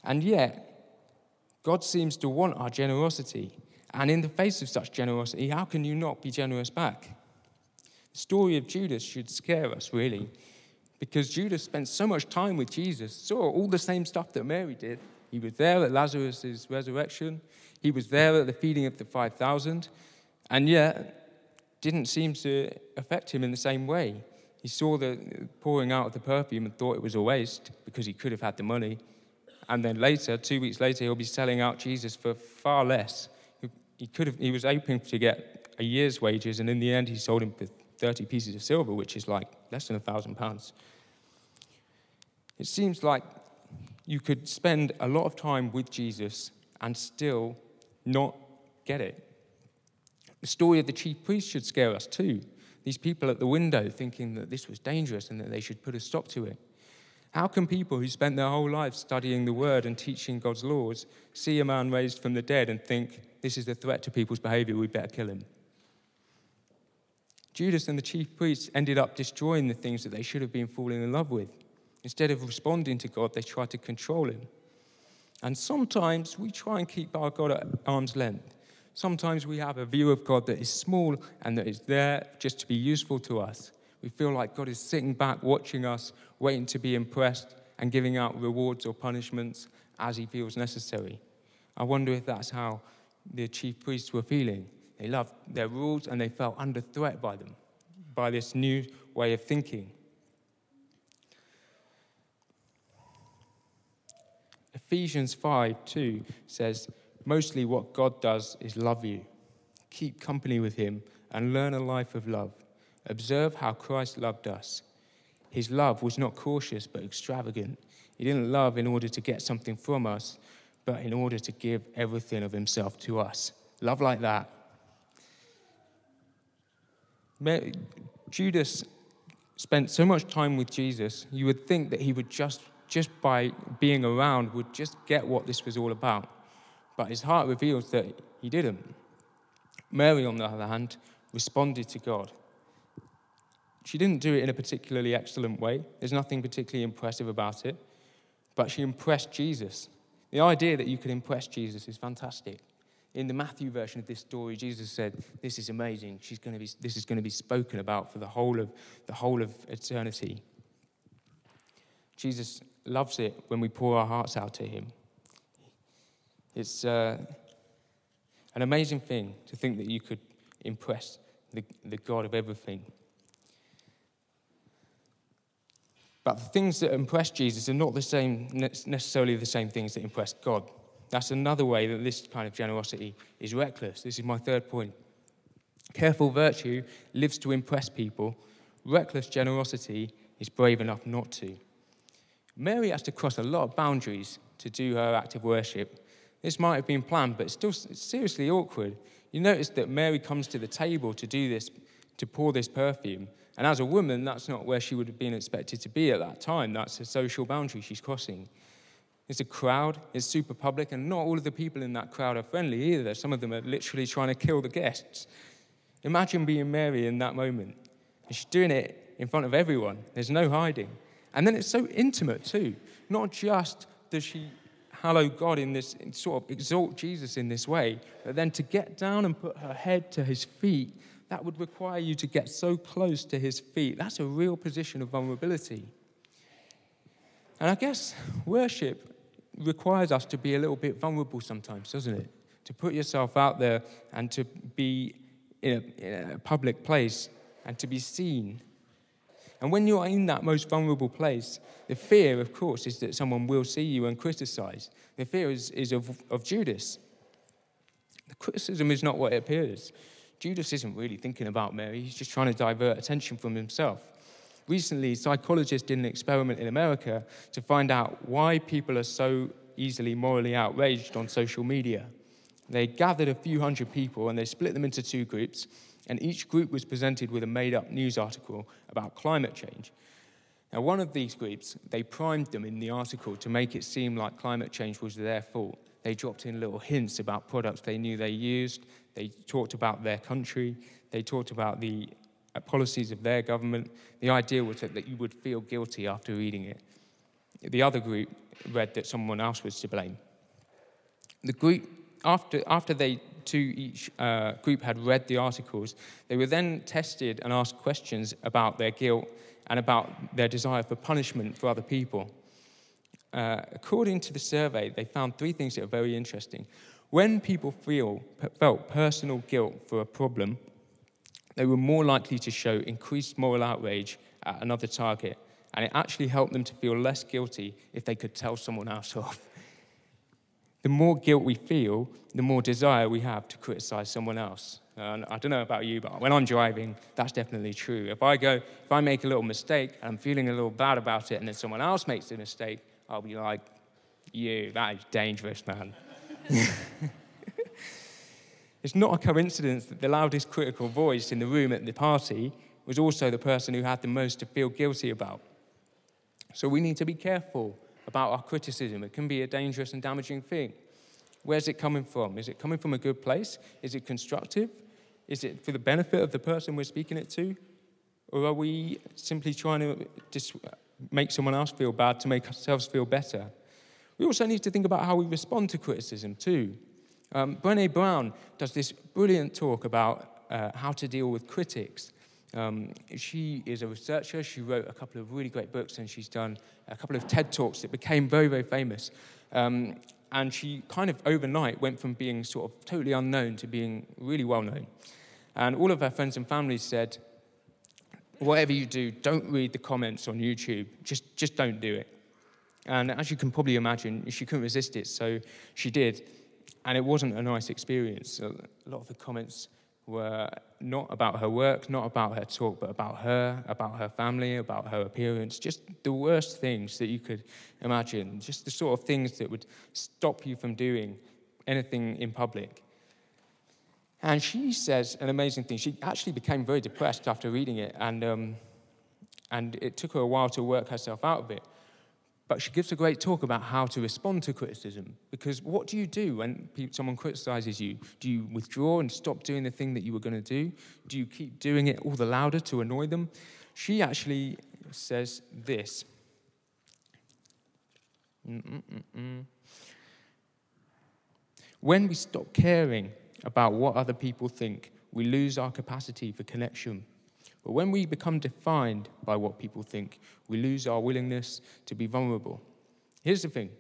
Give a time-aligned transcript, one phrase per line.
[0.03, 0.63] And yet,
[1.63, 3.53] God seems to want our generosity.
[3.95, 7.11] And in the face of such generosity, how can you not be generous back?
[8.13, 10.31] The story of Judas should scare us, really
[10.99, 14.75] because Judas spent so much time with Jesus, saw all the same stuff that Mary
[14.75, 14.99] did.
[15.31, 17.41] He was there at Lazarus' resurrection,
[17.81, 19.89] he was there at the feeding of the 5,000,
[20.51, 21.29] and yet
[21.81, 24.25] didn't seem to affect him in the same way.
[24.63, 25.19] He saw the
[25.61, 28.41] pouring out of the perfume and thought it was a waste because he could have
[28.41, 28.99] had the money.
[29.69, 33.29] And then later, two weeks later, he'll be selling out Jesus for far less.
[33.99, 37.09] He, could have, he was hoping to get a year's wages, and in the end,
[37.09, 37.67] he sold him for
[37.99, 40.73] 30 pieces of silver, which is like less than a thousand pounds.
[42.59, 43.23] It seems like
[44.07, 47.57] you could spend a lot of time with Jesus and still
[48.05, 48.37] not
[48.85, 49.23] get it.
[50.41, 52.41] The story of the chief priest should scare us too.
[52.85, 55.97] These people at the window thinking that this was dangerous and that they should put
[55.97, 56.57] a stop to it.
[57.33, 61.05] How can people who spent their whole lives studying the word and teaching God's laws
[61.33, 64.39] see a man raised from the dead and think, this is a threat to people's
[64.39, 65.45] behavior, We'd better kill him?
[67.57, 70.67] Judas and the chief priests ended up destroying the things that they should have been
[70.67, 71.57] falling in love with.
[72.03, 74.43] Instead of responding to God, they tried to control him.
[75.43, 78.55] And sometimes we try and keep our God at arm's length.
[78.93, 82.61] Sometimes we have a view of God that is small and that is there just
[82.61, 83.73] to be useful to us.
[84.03, 88.19] We feel like God is sitting back, watching us, waiting to be impressed, and giving
[88.19, 91.19] out rewards or punishments as he feels necessary.
[91.75, 92.83] I wonder if that's how
[93.33, 94.67] the chief priests were feeling.
[94.99, 97.55] They loved their rules and they felt under threat by them,
[98.15, 99.91] by this new way of thinking.
[104.75, 106.89] Ephesians 5 2 says,
[107.25, 109.27] Mostly what God does is love you.
[109.91, 112.53] Keep company with Him and learn a life of love.
[113.07, 114.83] Observe how Christ loved us.
[115.51, 117.79] His love was not cautious but extravagant.
[118.17, 120.39] He didn't love in order to get something from us,
[120.85, 123.53] but in order to give everything of Himself to us.
[123.81, 124.51] Love like that
[128.31, 128.85] Judas
[129.57, 133.51] spent so much time with Jesus, you would think that he would just, just by
[133.81, 136.29] being around, would just get what this was all about.
[136.97, 138.07] But his heart reveals that
[138.41, 138.95] he didn't.
[139.91, 140.97] Mary, on the other hand,
[141.33, 142.33] responded to God.
[143.85, 145.85] She didn't do it in a particularly excellent way.
[146.01, 147.77] There's nothing particularly impressive about it.
[148.57, 149.89] But she impressed Jesus.
[150.31, 152.59] The idea that you could impress Jesus is fantastic
[153.17, 156.19] in the Matthew version of this story, Jesus said, "This is amazing.
[156.21, 158.71] She's going to be, this is going to be spoken about for the whole of
[159.07, 160.43] the whole of eternity."
[162.17, 164.89] Jesus loves it when we pour our hearts out to Him.
[166.55, 167.17] It's uh,
[168.55, 170.21] an amazing thing to think that you could
[170.65, 171.19] impress
[171.55, 172.85] the, the God of everything.
[176.23, 180.03] But the things that impress Jesus are not the same, necessarily the same things that
[180.03, 180.71] impress God.
[181.11, 184.03] That's another way that this kind of generosity is reckless.
[184.03, 184.93] This is my third point.
[185.93, 186.83] Careful virtue
[187.15, 188.37] lives to impress people,
[188.85, 191.57] reckless generosity is brave enough not to.
[192.57, 196.05] Mary has to cross a lot of boundaries to do her act of worship.
[196.43, 198.97] This might have been planned, but it's still seriously awkward.
[199.33, 201.71] You notice that Mary comes to the table to do this,
[202.17, 203.29] to pour this perfume.
[203.59, 206.21] And as a woman, that's not where she would have been expected to be at
[206.21, 206.73] that time.
[206.73, 208.49] That's a social boundary she's crossing.
[209.29, 212.37] It's a crowd, it's super public, and not all of the people in that crowd
[212.37, 213.13] are friendly either.
[213.15, 215.27] Some of them are literally trying to kill the guests.
[216.05, 217.77] Imagine being Mary in that moment.
[218.27, 220.91] And she's doing it in front of everyone, there's no hiding.
[221.35, 222.77] And then it's so intimate too.
[223.09, 224.49] Not just does she
[224.91, 228.97] hallow God in this, sort of exalt Jesus in this way, but then to get
[228.97, 230.95] down and put her head to his feet,
[231.29, 233.99] that would require you to get so close to his feet.
[233.99, 235.87] That's a real position of vulnerability.
[237.59, 239.16] And I guess worship
[239.59, 242.31] requires us to be a little bit vulnerable sometimes, doesn't it?
[242.65, 245.15] To put yourself out there and to be
[245.63, 247.29] in a, in a public place
[247.65, 248.61] and to be seen.
[249.61, 253.47] And when you're in that most vulnerable place, the fear, of course, is that someone
[253.47, 254.91] will see you and criticize.
[255.17, 256.99] The fear is, is of, of Judas.
[258.29, 259.93] The criticism is not what it appears.
[260.39, 264.03] Judas isn't really thinking about Mary, he's just trying to divert attention from himself.
[264.69, 270.15] Recently, psychologists did an experiment in America to find out why people are so easily
[270.15, 272.07] morally outraged on social media.
[272.69, 275.69] They gathered a few hundred people and they split them into two groups,
[276.09, 279.93] and each group was presented with a made up news article about climate change.
[280.73, 284.17] Now, one of these groups, they primed them in the article to make it seem
[284.17, 285.79] like climate change was their fault.
[286.03, 290.19] They dropped in little hints about products they knew they used, they talked about their
[290.19, 290.77] country,
[291.11, 292.09] they talked about the
[292.61, 293.91] policies of their government.
[294.21, 296.81] The idea was that, that you would feel guilty after reading it.
[297.61, 298.29] The other group
[298.73, 300.17] read that someone else was to blame.
[301.45, 301.89] The group,
[302.25, 305.95] after, after they two each uh, group had read the articles,
[306.29, 309.27] they were then tested and asked questions about their guilt
[309.69, 312.31] and about their desire for punishment for other people.
[313.33, 316.67] Uh, according to the survey, they found three things that are very interesting.
[317.11, 318.23] When people feel,
[318.59, 320.59] felt personal guilt for a problem,
[321.57, 325.37] they were more likely to show increased moral outrage at another target,
[325.75, 329.17] and it actually helped them to feel less guilty if they could tell someone else
[329.17, 329.41] off.
[330.83, 334.81] The more guilt we feel, the more desire we have to criticize someone else.
[334.97, 338.07] And I don't know about you, but when I'm driving, that's definitely true.
[338.09, 340.97] If I go, if I make a little mistake and I'm feeling a little bad
[340.97, 343.61] about it, and then someone else makes a mistake, I'll be like,
[344.33, 345.95] "You, that is dangerous, man."
[348.87, 352.53] It's not a coincidence that the loudest critical voice in the room at the party
[352.85, 355.41] was also the person who had the most to feel guilty about.
[356.55, 359.03] So we need to be careful about our criticism.
[359.03, 360.73] It can be a dangerous and damaging thing.
[361.43, 362.39] Where's it coming from?
[362.39, 363.59] Is it coming from a good place?
[363.83, 364.71] Is it constructive?
[365.27, 367.57] Is it for the benefit of the person we're speaking it to?
[368.29, 370.53] Or are we simply trying to dis-
[371.11, 373.47] make someone else feel bad to make ourselves feel better?
[374.17, 376.79] We also need to think about how we respond to criticism, too.
[377.33, 382.13] Um, Brene Brown does this brilliant talk about uh, how to deal with critics.
[382.55, 384.43] Um, she is a researcher.
[384.43, 386.57] She wrote a couple of really great books, and she's done
[386.89, 389.11] a couple of TED Talks that became very, very famous.
[389.53, 389.97] Um,
[390.33, 394.45] and she kind of overnight went from being sort of totally unknown to being really
[394.45, 394.87] well known.
[395.55, 397.19] And all of her friends and family said,
[398.39, 400.87] whatever you do, don't read the comments on YouTube.
[401.03, 402.09] Just, just don't do it.
[402.87, 405.41] And as you can probably imagine, she couldn't resist it, so
[405.75, 406.29] she did
[406.87, 408.41] and it wasn't a nice experience.
[408.41, 408.53] A
[408.87, 409.69] lot of the comments
[410.07, 410.49] were
[410.81, 414.87] not about her work, not about her talk, but about her, about her family, about
[414.87, 417.43] her appearance, just the worst things that you could
[417.81, 421.19] imagine, just the sort of things that would stop you from doing
[421.67, 422.85] anything in public.
[424.23, 425.79] And she says an amazing thing.
[425.79, 428.57] She actually became very depressed after reading it, and, um,
[429.51, 431.65] and it took her a while to work herself out of it.
[432.49, 435.17] But she gives a great talk about how to respond to criticism.
[435.33, 437.99] Because what do you do when someone criticizes you?
[438.21, 440.73] Do you withdraw and stop doing the thing that you were going to do?
[441.09, 443.31] Do you keep doing it all the louder to annoy them?
[443.75, 444.59] She actually
[444.93, 446.05] says this.
[448.49, 449.45] Mm-mm-mm.
[451.81, 453.13] When we stop caring
[453.45, 457.05] about what other people think, we lose our capacity for connection
[457.67, 462.07] but when we become defined by what people think, we lose our willingness to be
[462.07, 462.63] vulnerable.
[463.25, 463.71] Here's the thing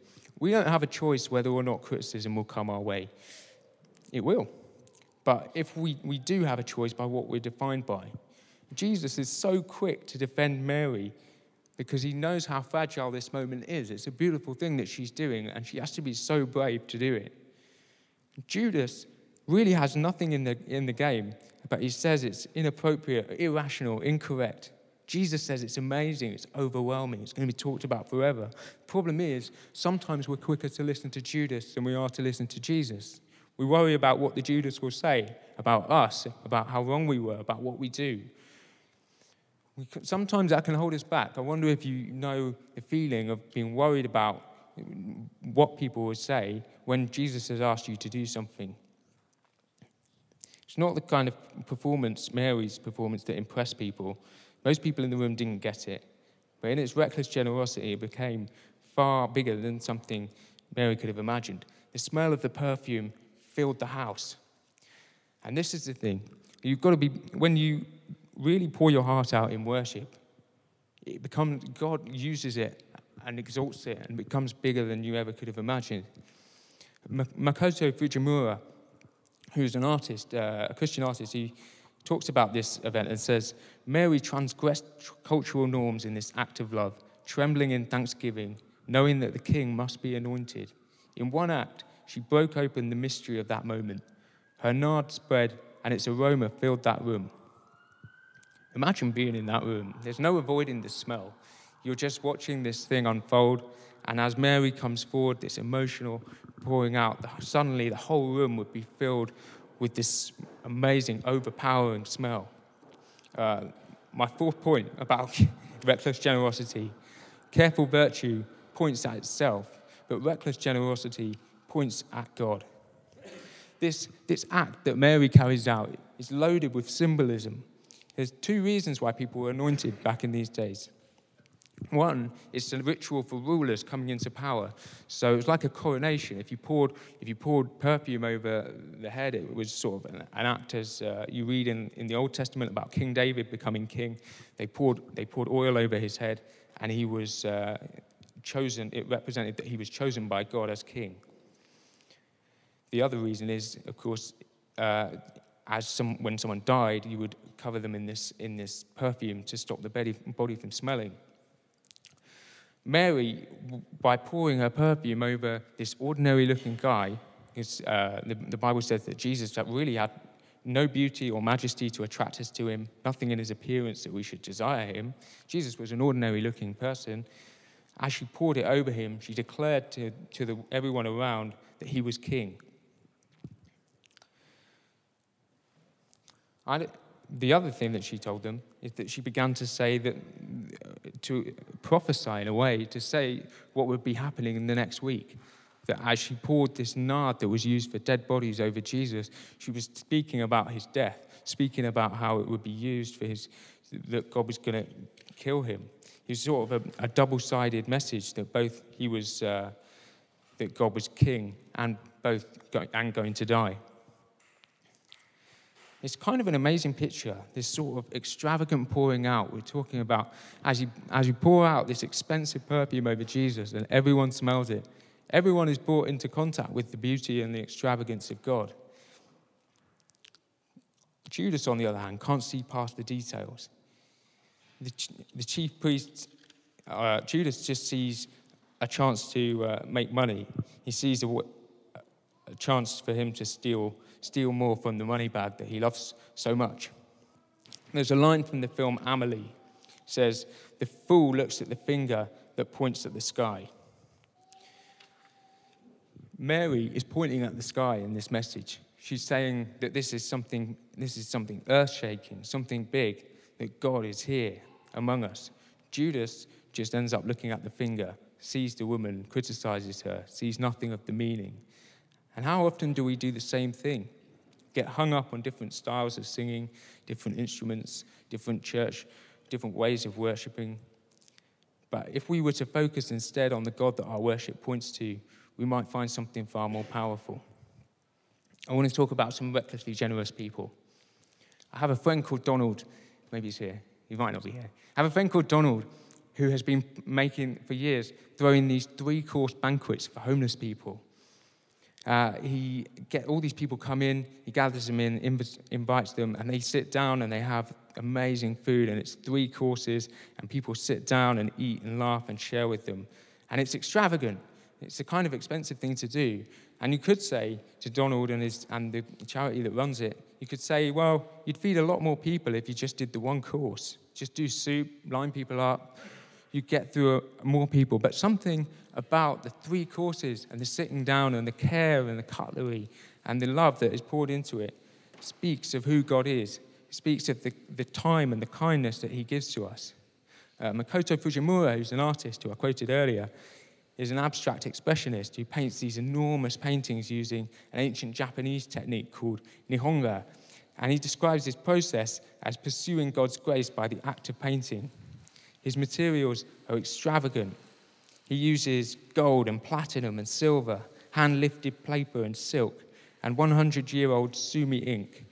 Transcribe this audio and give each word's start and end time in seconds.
we 0.40 0.51
don't 0.51 0.66
have 0.66 0.83
a 0.83 0.88
choice 0.88 1.31
whether 1.31 1.51
or 1.51 1.62
not 1.62 1.83
criticism 1.83 2.35
will 2.35 2.42
come 2.42 2.68
our 2.68 2.81
way. 2.81 3.09
It 4.11 4.25
will. 4.25 4.49
But 5.22 5.53
if 5.55 5.77
we, 5.77 6.01
we 6.03 6.18
do 6.18 6.42
have 6.42 6.59
a 6.59 6.64
choice 6.64 6.92
by 6.92 7.05
what 7.05 7.29
we're 7.29 7.38
defined 7.38 7.87
by, 7.87 8.09
Jesus 8.75 9.20
is 9.20 9.29
so 9.29 9.62
quick 9.62 10.05
to 10.09 10.18
defend 10.18 10.66
Mary 10.66 11.12
because 11.77 12.03
he 12.03 12.12
knows 12.12 12.44
how 12.44 12.62
fragile 12.62 13.12
this 13.12 13.33
moment 13.33 13.66
is. 13.68 13.92
It's 13.92 14.09
a 14.09 14.12
beautiful 14.12 14.55
thing 14.55 14.77
that 14.79 14.88
she's 14.88 15.12
doing, 15.12 15.46
and 15.46 15.64
she 15.64 15.79
has 15.79 15.92
to 15.92 16.03
be 16.03 16.12
so 16.12 16.44
brave 16.44 16.88
to 16.88 16.99
do 16.99 17.14
it. 17.14 17.33
Judas 18.49 19.07
really 19.46 19.72
has 19.72 19.96
nothing 19.96 20.32
in 20.32 20.44
the, 20.44 20.56
in 20.66 20.87
the 20.87 20.92
game, 20.92 21.35
but 21.68 21.82
he 21.82 21.90
says 21.90 22.24
it's 22.24 22.46
inappropriate, 22.54 23.40
irrational, 23.40 24.00
incorrect. 24.00 24.70
Jesus 25.06 25.42
says 25.42 25.62
it's 25.62 25.76
amazing, 25.76 26.32
it's 26.32 26.46
overwhelming, 26.56 27.22
it's 27.22 27.32
going 27.32 27.46
to 27.46 27.52
be 27.52 27.56
talked 27.56 27.85
about 27.85 28.11
forever. 28.11 28.50
Problem 28.87 29.20
is, 29.20 29.52
sometimes 29.72 30.28
we're 30.28 30.37
quicker 30.37 30.68
to 30.68 30.82
listen 30.82 31.11
to 31.11 31.20
Judas 31.20 31.74
than 31.74 31.85
we 31.85 31.94
are 31.94 32.09
to 32.09 32.22
listen 32.22 32.46
to 32.48 32.61
Jesus. 32.61 33.20
We 33.56 33.64
worry 33.64 33.94
about 33.94 34.18
what 34.18 34.35
the 34.35 34.42
Judas 34.42 34.82
will 34.82 34.90
say 34.90 35.35
about 35.59 35.90
us, 35.90 36.26
about 36.44 36.68
how 36.68 36.82
wrong 36.82 37.06
we 37.06 37.18
were, 37.18 37.38
about 37.38 37.62
what 37.62 37.78
we 37.78 37.88
do. 37.88 38.22
We 39.76 39.87
sometimes 40.02 40.50
that 40.50 40.64
can 40.64 40.74
hold 40.74 40.94
us 40.94 41.02
back. 41.02 41.32
I 41.37 41.40
wonder 41.40 41.68
if 41.68 41.85
you 41.85 42.11
know 42.12 42.54
the 42.74 42.80
feeling 42.80 43.30
of 43.30 43.52
being 43.52 43.74
worried 43.74 44.06
about 44.06 44.42
what 45.40 45.78
people 45.78 46.04
will 46.04 46.14
say 46.14 46.62
when 46.85 47.09
Jesus 47.11 47.48
has 47.48 47.61
asked 47.61 47.88
you 47.88 47.96
to 47.96 48.09
do 48.09 48.26
something. 48.26 48.74
It's 50.66 50.79
not 50.79 50.94
the 50.94 51.00
kind 51.00 51.29
of 51.29 51.35
performance, 51.66 52.35
Mary's 52.35 52.79
performance, 52.79 53.22
that 53.24 53.37
impressed 53.37 53.79
people. 53.79 54.18
Most 54.64 54.83
people 54.83 55.05
in 55.05 55.11
the 55.11 55.16
room 55.16 55.35
didn't 55.35 55.59
get 55.59 55.88
it. 55.88 56.05
But 56.61 56.68
in 56.72 56.79
its 56.79 56.96
reckless 56.96 57.29
generosity, 57.29 57.92
it 57.92 58.00
became 58.00 58.48
far 58.94 59.29
bigger 59.29 59.57
than 59.57 59.81
something 59.81 60.29
Mary 60.74 60.96
could 60.96 61.09
have 61.09 61.18
imagined. 61.18 61.64
The 61.92 61.98
smell 61.98 62.33
of 62.33 62.42
the 62.42 62.48
perfume 62.48 63.12
filled 63.52 63.79
the 63.79 63.87
house. 63.87 64.37
And 65.44 65.57
this 65.57 65.74
is 65.74 65.85
the 65.85 65.94
thing 65.94 66.22
you've 66.62 66.81
got 66.81 66.90
to 66.90 66.96
be, 66.96 67.09
when 67.35 67.57
you 67.57 67.85
really 68.38 68.68
pour 68.68 68.90
your 68.90 69.02
heart 69.02 69.33
out 69.33 69.52
in 69.52 69.64
worship, 69.64 70.16
it 71.07 71.22
becomes, 71.22 71.64
God 71.79 72.09
uses 72.09 72.57
it 72.57 72.83
and 73.24 73.38
exalts 73.38 73.87
it 73.87 74.05
and 74.09 74.16
becomes 74.16 74.52
bigger 74.52 74.85
than 74.85 75.05
you 75.05 75.14
ever 75.14 75.33
could 75.33 75.48
have 75.48 75.59
imagined. 75.59 76.05
Makoto 77.11 77.92
Fujimura, 77.92 78.59
who's 79.57 79.75
an 79.75 79.85
artist, 79.85 80.35
uh, 80.35 80.69
a 80.71 80.75
Christian 80.75 81.03
artist, 81.03 81.33
he 81.33 81.53
talks 82.05 82.29
about 82.29 82.53
this 82.53 82.79
event 82.85 83.09
and 83.09 83.19
says, 83.19 83.55
Mary 83.87 84.21
transgressed 84.21 84.85
cultural 85.25 85.66
norms 85.66 86.05
in 86.05 86.14
this 86.14 86.33
act 86.37 86.61
of 86.61 86.73
love, 86.73 86.95
trembling 87.25 87.73
in 87.73 87.87
thanksgiving, 87.87 88.57
knowing 88.87 89.19
that 89.21 89.33
the 89.33 89.38
king 89.38 89.75
must 89.75 90.01
be 90.03 90.14
anointed. 90.14 90.73
In 91.16 91.31
one 91.31 91.51
act, 91.51 91.85
she 92.07 92.21
broke 92.21 92.57
open 92.57 92.90
the 92.90 92.97
mystery 92.97 93.40
of 93.40 93.49
that 93.49 93.64
moment. 93.64 94.03
Her 94.59 94.73
nard 94.73 95.11
spread 95.11 95.59
and 95.85 95.92
its 95.92 96.07
aroma 96.07 96.49
filled 96.49 96.83
that 96.85 97.03
room. 97.03 97.31
Imagine 98.75 99.11
being 99.11 99.35
in 99.35 99.47
that 99.47 99.64
room. 99.64 99.95
There's 100.03 100.21
no 100.21 100.37
avoiding 100.37 100.83
the 100.83 100.88
smell. 100.88 101.33
You're 101.83 101.95
just 101.95 102.23
watching 102.23 102.62
this 102.62 102.85
thing 102.85 103.07
unfold, 103.07 103.62
and 104.09 104.21
as 104.21 104.37
Mary 104.37 104.71
comes 104.71 105.03
forward, 105.03 105.40
this 105.40 105.59
emotional 105.59 106.23
pouring 106.64 106.97
out, 106.97 107.25
suddenly 107.42 107.88
the 107.88 107.97
whole 107.97 108.33
room 108.33 108.57
would 108.57 108.73
be 108.73 108.85
filled 108.99 109.33
with 109.79 109.95
this 109.95 110.33
amazing, 110.64 111.23
overpowering 111.25 112.05
smell. 112.05 112.49
Uh, 113.37 113.64
my 114.12 114.27
fourth 114.27 114.61
point 114.62 114.88
about 114.99 115.38
reckless 115.85 116.19
generosity 116.19 116.90
careful 117.51 117.87
virtue 117.87 118.45
points 118.75 119.07
at 119.07 119.16
itself, 119.16 119.66
but 120.09 120.19
reckless 120.19 120.57
generosity 120.57 121.37
points 121.69 122.05
at 122.12 122.35
God. 122.35 122.64
This, 123.81 124.09
this 124.27 124.45
act 124.51 124.85
that 124.85 124.97
Mary 124.97 125.29
carries 125.29 125.69
out 125.69 125.95
is 126.19 126.31
loaded 126.31 126.75
with 126.75 126.88
symbolism. 126.88 127.64
There's 128.14 128.31
two 128.31 128.62
reasons 128.62 129.01
why 129.01 129.12
people 129.12 129.42
were 129.42 129.51
anointed 129.51 130.03
back 130.03 130.25
in 130.25 130.33
these 130.33 130.49
days. 130.49 130.90
One 131.91 132.33
is 132.53 132.71
the 132.71 132.83
ritual 132.83 133.23
for 133.23 133.39
rulers 133.39 133.83
coming 133.85 134.09
into 134.09 134.31
power. 134.31 134.73
So 135.09 135.35
it 135.35 135.37
was 135.37 135.49
like 135.49 135.65
a 135.65 135.69
coronation. 135.69 136.41
If 136.41 136.51
you 136.51 136.57
poured, 136.57 136.93
if 137.21 137.29
you 137.29 137.35
poured 137.35 137.79
perfume 137.79 138.25
over 138.25 138.73
the 139.01 139.11
head, 139.11 139.35
it 139.35 139.55
was 139.55 139.73
sort 139.73 140.05
of 140.05 140.15
an, 140.15 140.25
an 140.33 140.47
act 140.47 140.75
as 140.75 141.03
uh, 141.03 141.27
you 141.29 141.45
read 141.45 141.69
in, 141.69 141.91
in 141.97 142.07
the 142.07 142.15
Old 142.15 142.33
Testament 142.33 142.71
about 142.71 142.93
King 142.93 143.12
David 143.12 143.51
becoming 143.51 143.87
king. 143.87 144.19
They 144.57 144.67
poured, 144.67 145.03
they 145.15 145.27
poured 145.27 145.49
oil 145.49 145.77
over 145.77 145.99
his 145.99 146.17
head, 146.17 146.41
and 146.81 146.91
he 146.91 147.05
was 147.05 147.45
uh, 147.45 147.77
chosen. 148.43 148.89
It 148.93 149.09
represented 149.09 149.57
that 149.59 149.67
he 149.67 149.77
was 149.77 149.91
chosen 149.91 150.29
by 150.29 150.45
God 150.45 150.71
as 150.71 150.83
king. 150.83 151.17
The 152.91 153.03
other 153.03 153.19
reason 153.19 153.51
is, 153.51 153.79
of 153.87 153.97
course, 153.97 154.33
uh, 154.79 155.09
as 155.67 155.89
some, 155.89 156.23
when 156.23 156.39
someone 156.39 156.62
died, 156.65 157.05
you 157.05 157.19
would 157.19 157.37
cover 157.59 157.79
them 157.79 157.95
in 157.95 158.07
this, 158.07 158.33
in 158.39 158.57
this 158.57 158.85
perfume 158.85 159.43
to 159.45 159.57
stop 159.57 159.83
the 159.83 159.91
body 159.91 160.55
from 160.57 160.71
smelling. 160.71 161.12
Mary, 162.87 163.49
by 164.01 164.16
pouring 164.16 164.61
her 164.61 164.70
perfume 164.70 165.25
over 165.25 165.61
this 165.77 165.96
ordinary 165.99 166.46
looking 166.46 166.79
guy, 166.81 167.18
is, 167.57 167.81
uh, 167.81 168.20
the, 168.25 168.37
the, 168.49 168.57
Bible 168.57 168.81
says 168.81 169.05
that 169.07 169.16
Jesus 169.16 169.59
really 169.66 169.96
had 169.96 170.12
no 170.64 170.87
beauty 170.87 171.31
or 171.31 171.42
majesty 171.42 171.90
to 171.90 172.05
attract 172.05 172.40
us 172.40 172.51
to 172.53 172.68
him, 172.68 172.88
nothing 173.05 173.33
in 173.33 173.40
his 173.40 173.51
appearance 173.51 174.05
that 174.05 174.12
we 174.12 174.22
should 174.22 174.40
desire 174.40 174.92
him. 174.92 175.14
Jesus 175.49 175.79
was 175.79 175.90
an 175.90 176.01
ordinary 176.01 176.40
looking 176.40 176.75
person. 176.75 177.27
As 177.99 178.12
she 178.12 178.25
poured 178.27 178.57
it 178.57 178.66
over 178.66 178.92
him, 178.92 179.18
she 179.18 179.35
declared 179.35 179.90
to, 179.92 180.12
to 180.35 180.46
the, 180.46 180.57
everyone 180.70 181.09
around 181.09 181.55
that 181.81 181.88
he 181.88 182.01
was 182.01 182.16
king. 182.18 182.57
The 187.31 187.53
other 187.53 187.71
thing 187.71 187.93
that 187.93 188.05
she 188.05 188.19
told 188.19 188.43
them 188.43 188.62
is 188.83 188.93
that 188.93 189.11
she 189.11 189.21
began 189.21 189.55
to 189.55 189.67
say 189.67 189.99
that, 189.99 190.17
to 191.23 191.55
prophesy 191.83 192.31
in 192.31 192.49
a 192.49 192.55
way, 192.55 192.85
to 192.85 193.01
say 193.01 193.43
what 193.73 193.87
would 193.87 194.05
be 194.05 194.15
happening 194.15 194.57
in 194.57 194.67
the 194.67 194.75
next 194.75 195.03
week. 195.03 195.39
That 195.87 196.01
as 196.05 196.19
she 196.19 196.35
poured 196.35 196.75
this 196.75 196.97
nard 196.97 197.39
that 197.41 197.49
was 197.49 197.65
used 197.65 197.91
for 197.91 197.99
dead 197.99 198.27
bodies 198.27 198.61
over 198.61 198.81
Jesus, 198.81 199.31
she 199.59 199.71
was 199.71 199.89
speaking 199.95 200.43
about 200.43 200.71
his 200.71 200.87
death, 200.87 201.27
speaking 201.45 201.87
about 201.87 202.15
how 202.15 202.39
it 202.39 202.49
would 202.49 202.62
be 202.62 202.71
used 202.71 203.17
for 203.17 203.25
his, 203.25 203.49
that 204.09 204.31
God 204.31 204.47
was 204.47 204.59
going 204.59 204.85
to 204.85 204.91
kill 205.37 205.62
him. 205.62 205.89
It 206.27 206.33
was 206.33 206.43
sort 206.43 206.71
of 206.71 206.83
a, 206.83 207.05
a 207.05 207.09
double 207.09 207.39
sided 207.39 207.87
message 207.87 208.35
that 208.35 208.53
both 208.53 208.83
he 208.91 209.07
was, 209.07 209.43
uh, 209.43 209.71
that 210.59 210.75
God 210.75 210.95
was 210.95 211.07
king 211.09 211.55
and 211.77 211.97
both 212.23 212.47
go, 212.73 212.85
and 212.95 213.15
going 213.15 213.35
to 213.35 213.45
die. 213.45 213.77
It's 216.07 216.14
kind 216.14 216.40
of 216.40 216.47
an 216.47 216.55
amazing 216.55 216.95
picture, 216.95 217.37
this 217.53 217.66
sort 217.66 217.99
of 217.99 218.12
extravagant 218.12 218.88
pouring 218.90 219.27
out. 219.27 219.53
We're 219.53 219.61
talking 219.61 219.99
about 219.99 220.33
as 220.64 220.81
you, 220.81 220.88
as 221.11 221.27
you 221.27 221.35
pour 221.35 221.66
out 221.66 221.88
this 221.88 222.05
expensive 222.05 222.64
perfume 222.69 223.09
over 223.09 223.25
Jesus 223.25 223.73
and 223.73 223.88
everyone 223.90 224.31
smells 224.31 224.71
it, 224.71 224.87
everyone 225.31 225.69
is 225.69 225.79
brought 225.79 226.07
into 226.07 226.29
contact 226.29 226.71
with 226.71 226.92
the 226.92 226.97
beauty 226.97 227.42
and 227.42 227.53
the 227.53 227.59
extravagance 227.61 228.31
of 228.31 228.40
God. 228.42 228.73
Judas, 231.29 231.66
on 231.66 231.77
the 231.77 231.87
other 231.87 231.99
hand, 231.99 232.21
can't 232.21 232.45
see 232.45 232.62
past 232.62 232.97
the 232.97 233.03
details. 233.03 233.69
The, 234.81 234.92
the 235.35 235.42
chief 235.42 235.81
priest, 235.81 236.29
uh, 236.87 237.23
Judas, 237.23 237.66
just 237.66 237.88
sees 237.88 238.29
a 238.81 238.87
chance 238.87 239.33
to 239.33 239.64
uh, 239.64 239.83
make 239.88 240.12
money. 240.12 240.47
He 240.85 240.92
sees 240.92 241.25
a, 241.25 241.27
a 241.27 242.55
chance 242.61 243.01
for 243.01 243.12
him 243.12 243.33
to 243.33 243.45
steal 243.45 243.97
steal 244.27 244.53
more 244.53 244.77
from 244.77 244.99
the 244.99 245.05
money 245.05 245.29
bag 245.29 245.57
that 245.59 245.69
he 245.69 245.81
loves 245.81 246.15
so 246.35 246.55
much. 246.55 246.91
There's 247.93 248.11
a 248.11 248.17
line 248.17 248.45
from 248.45 248.61
the 248.61 248.69
film 248.69 248.99
Amelie. 249.05 249.53
Says, 250.05 250.47
The 250.79 250.87
fool 250.87 251.33
looks 251.33 251.62
at 251.62 251.69
the 251.69 251.77
finger 251.77 252.29
that 252.57 252.73
points 252.73 253.07
at 253.07 253.15
the 253.15 253.21
sky. 253.21 253.71
Mary 256.39 256.91
is 256.95 257.03
pointing 257.03 257.43
at 257.43 257.57
the 257.57 257.62
sky 257.62 257.97
in 257.97 258.12
this 258.12 258.31
message. 258.31 258.81
She's 258.99 259.23
saying 259.23 259.69
that 259.81 259.95
this 259.95 260.12
is 260.12 260.27
something, 260.29 260.77
this 260.97 261.17
is 261.17 261.29
something 261.29 261.62
earth-shaking, 261.69 262.45
something 262.45 262.85
big, 262.85 263.25
that 263.59 263.81
God 263.81 264.05
is 264.05 264.21
here 264.21 264.57
among 264.95 265.25
us. 265.25 265.51
Judas 265.91 266.47
just 266.73 266.95
ends 266.95 267.15
up 267.15 267.23
looking 267.25 267.53
at 267.53 267.65
the 267.65 267.71
finger, 267.71 268.15
sees 268.39 268.75
the 268.75 268.85
woman, 268.85 269.25
criticizes 269.29 270.03
her, 270.03 270.25
sees 270.27 270.59
nothing 270.61 270.93
of 270.93 271.05
the 271.07 271.12
meaning. 271.12 271.57
And 272.37 272.45
how 272.45 272.67
often 272.67 272.93
do 272.93 273.03
we 273.03 273.17
do 273.17 273.33
the 273.33 273.41
same 273.41 273.73
thing? 273.73 274.09
Get 274.77 274.89
hung 274.89 275.15
up 275.15 275.33
on 275.33 275.41
different 275.41 275.73
styles 275.73 276.19
of 276.19 276.27
singing, 276.27 276.69
different 277.07 277.39
instruments, 277.39 278.05
different 278.29 278.62
church, 278.62 279.07
different 279.49 279.75
ways 279.75 280.05
of 280.05 280.19
worshipping. 280.19 280.79
But 281.91 282.11
if 282.12 282.29
we 282.29 282.43
were 282.43 282.53
to 282.53 282.67
focus 282.67 283.11
instead 283.11 283.55
on 283.55 283.62
the 283.62 283.71
God 283.71 283.97
that 283.97 284.05
our 284.05 284.21
worship 284.21 284.62
points 284.62 284.93
to, 284.99 285.19
we 285.57 285.65
might 285.65 285.89
find 285.89 286.11
something 286.11 286.45
far 286.45 286.69
more 286.69 286.85
powerful. 286.85 287.43
I 288.69 288.75
want 288.75 288.87
to 288.87 288.95
talk 288.95 289.12
about 289.12 289.33
some 289.33 289.51
recklessly 289.51 289.95
generous 289.95 290.31
people. 290.31 290.71
I 291.73 291.79
have 291.79 291.89
a 291.89 291.97
friend 291.97 292.23
called 292.23 292.45
Donald, 292.45 292.85
maybe 293.33 293.47
he's 293.47 293.57
here, 293.57 293.81
he 294.11 294.15
might 294.15 294.35
not 294.35 294.45
be 294.45 294.51
here. 294.51 294.69
I 294.95 295.01
have 295.01 295.11
a 295.11 295.11
friend 295.11 295.31
called 295.31 295.49
Donald 295.49 295.87
who 296.35 296.51
has 296.51 296.62
been 296.62 296.85
making, 297.07 297.61
for 297.67 297.73
years, 297.73 298.12
throwing 298.37 298.69
these 298.69 298.85
three 298.85 299.23
course 299.23 299.55
banquets 299.55 300.07
for 300.07 300.21
homeless 300.21 300.55
people. 300.55 301.01
Uh, 302.07 302.33
he 302.40 302.87
get 303.09 303.27
all 303.27 303.40
these 303.40 303.53
people 303.53 303.77
come 303.77 304.01
in, 304.01 304.25
he 304.45 304.53
gathers 304.53 304.87
them 304.87 305.01
in, 305.01 305.19
inv- 305.21 305.59
invites 305.73 306.12
them, 306.12 306.37
and 306.38 306.49
they 306.49 306.61
sit 306.61 306.92
down 306.92 307.23
and 307.23 307.33
they 307.33 307.40
have 307.40 307.73
amazing 307.97 308.55
food, 308.55 308.88
and 308.88 308.99
it's 308.99 309.14
three 309.14 309.49
courses, 309.49 310.09
and 310.38 310.49
people 310.49 310.75
sit 310.75 311.05
down 311.05 311.38
and 311.38 311.51
eat 311.59 311.83
and 311.83 311.99
laugh 311.99 312.29
and 312.29 312.40
share 312.40 312.69
with 312.69 312.85
them, 312.87 313.09
and 313.51 313.61
it's 313.61 313.75
extravagant. 313.75 314.38
It's 314.81 315.01
a 315.01 315.05
kind 315.05 315.27
of 315.27 315.35
expensive 315.35 315.79
thing 315.79 315.97
to 315.97 316.07
do, 316.07 316.45
and 316.81 316.92
you 316.92 316.99
could 317.01 317.21
say 317.21 317.59
to 317.81 317.90
Donald 317.90 318.31
and 318.31 318.40
his 318.42 318.66
and 318.71 318.92
the 318.92 319.03
charity 319.27 319.62
that 319.62 319.73
runs 319.73 320.01
it, 320.01 320.21
you 320.38 320.47
could 320.47 320.61
say, 320.61 320.92
well, 320.92 321.25
you'd 321.45 321.59
feed 321.59 321.79
a 321.79 321.85
lot 321.85 322.03
more 322.03 322.16
people 322.16 322.55
if 322.55 322.69
you 322.69 322.75
just 322.75 322.97
did 322.97 323.12
the 323.12 323.19
one 323.19 323.42
course, 323.42 323.99
just 324.14 324.35
do 324.35 324.47
soup, 324.47 324.88
line 325.09 325.33
people 325.33 325.61
up, 325.61 325.99
you 326.57 326.62
get 326.62 326.92
through 326.92 327.23
more 327.42 327.66
people. 327.66 327.99
But 327.99 328.14
something 328.14 328.66
about 328.95 329.42
the 329.42 329.51
three 329.51 329.85
courses 329.85 330.47
and 330.51 330.59
the 330.59 330.64
sitting 330.64 331.05
down 331.05 331.35
and 331.35 331.47
the 331.47 331.53
care 331.53 332.09
and 332.09 332.19
the 332.19 332.23
cutlery 332.23 332.88
and 333.27 333.40
the 333.40 333.47
love 333.47 333.79
that 333.81 333.92
is 333.92 334.01
poured 334.01 334.31
into 334.31 334.61
it 334.61 334.75
speaks 335.21 335.75
of 335.75 335.85
who 335.85 336.03
God 336.03 336.27
is, 336.27 336.61
it 336.88 336.95
speaks 336.95 337.29
of 337.29 337.42
the, 337.42 337.53
the 337.77 337.85
time 337.85 338.33
and 338.33 338.40
the 338.40 338.47
kindness 338.47 339.01
that 339.01 339.11
He 339.11 339.23
gives 339.23 339.53
to 339.53 339.66
us. 339.66 339.92
Uh, 340.59 340.73
Makoto 340.73 341.19
Fujimura, 341.19 341.77
who's 341.77 341.92
an 341.92 342.01
artist 342.01 342.42
who 342.42 342.51
I 342.51 342.55
quoted 342.55 342.88
earlier, 342.88 343.29
is 343.99 344.11
an 344.11 344.19
abstract 344.19 344.64
expressionist 344.64 345.37
who 345.37 345.45
paints 345.45 345.79
these 345.79 345.99
enormous 345.99 346.57
paintings 346.57 347.11
using 347.11 347.49
an 347.75 347.81
ancient 347.81 348.14
Japanese 348.14 348.66
technique 348.66 349.12
called 349.12 349.42
Nihonga. 349.71 350.25
And 350.79 350.90
he 350.90 350.99
describes 350.99 351.45
this 351.45 351.57
process 351.57 352.21
as 352.42 352.57
pursuing 352.57 353.11
God's 353.11 353.37
grace 353.37 353.69
by 353.69 353.88
the 353.88 353.99
act 354.05 354.29
of 354.31 354.40
painting. 354.40 354.90
His 355.66 355.76
materials 355.76 356.44
are 356.68 356.79
extravagant. 356.79 357.52
He 358.29 358.37
uses 358.37 358.94
gold 359.14 359.48
and 359.48 359.61
platinum 359.61 360.20
and 360.20 360.29
silver, 360.29 360.81
hand 361.11 361.40
lifted 361.40 361.83
paper 361.83 362.22
and 362.22 362.37
silk, 362.37 362.85
and 363.24 363.37
100 363.37 363.92
year 363.92 364.12
old 364.12 364.37
sumi 364.37 364.79
ink, 364.79 365.26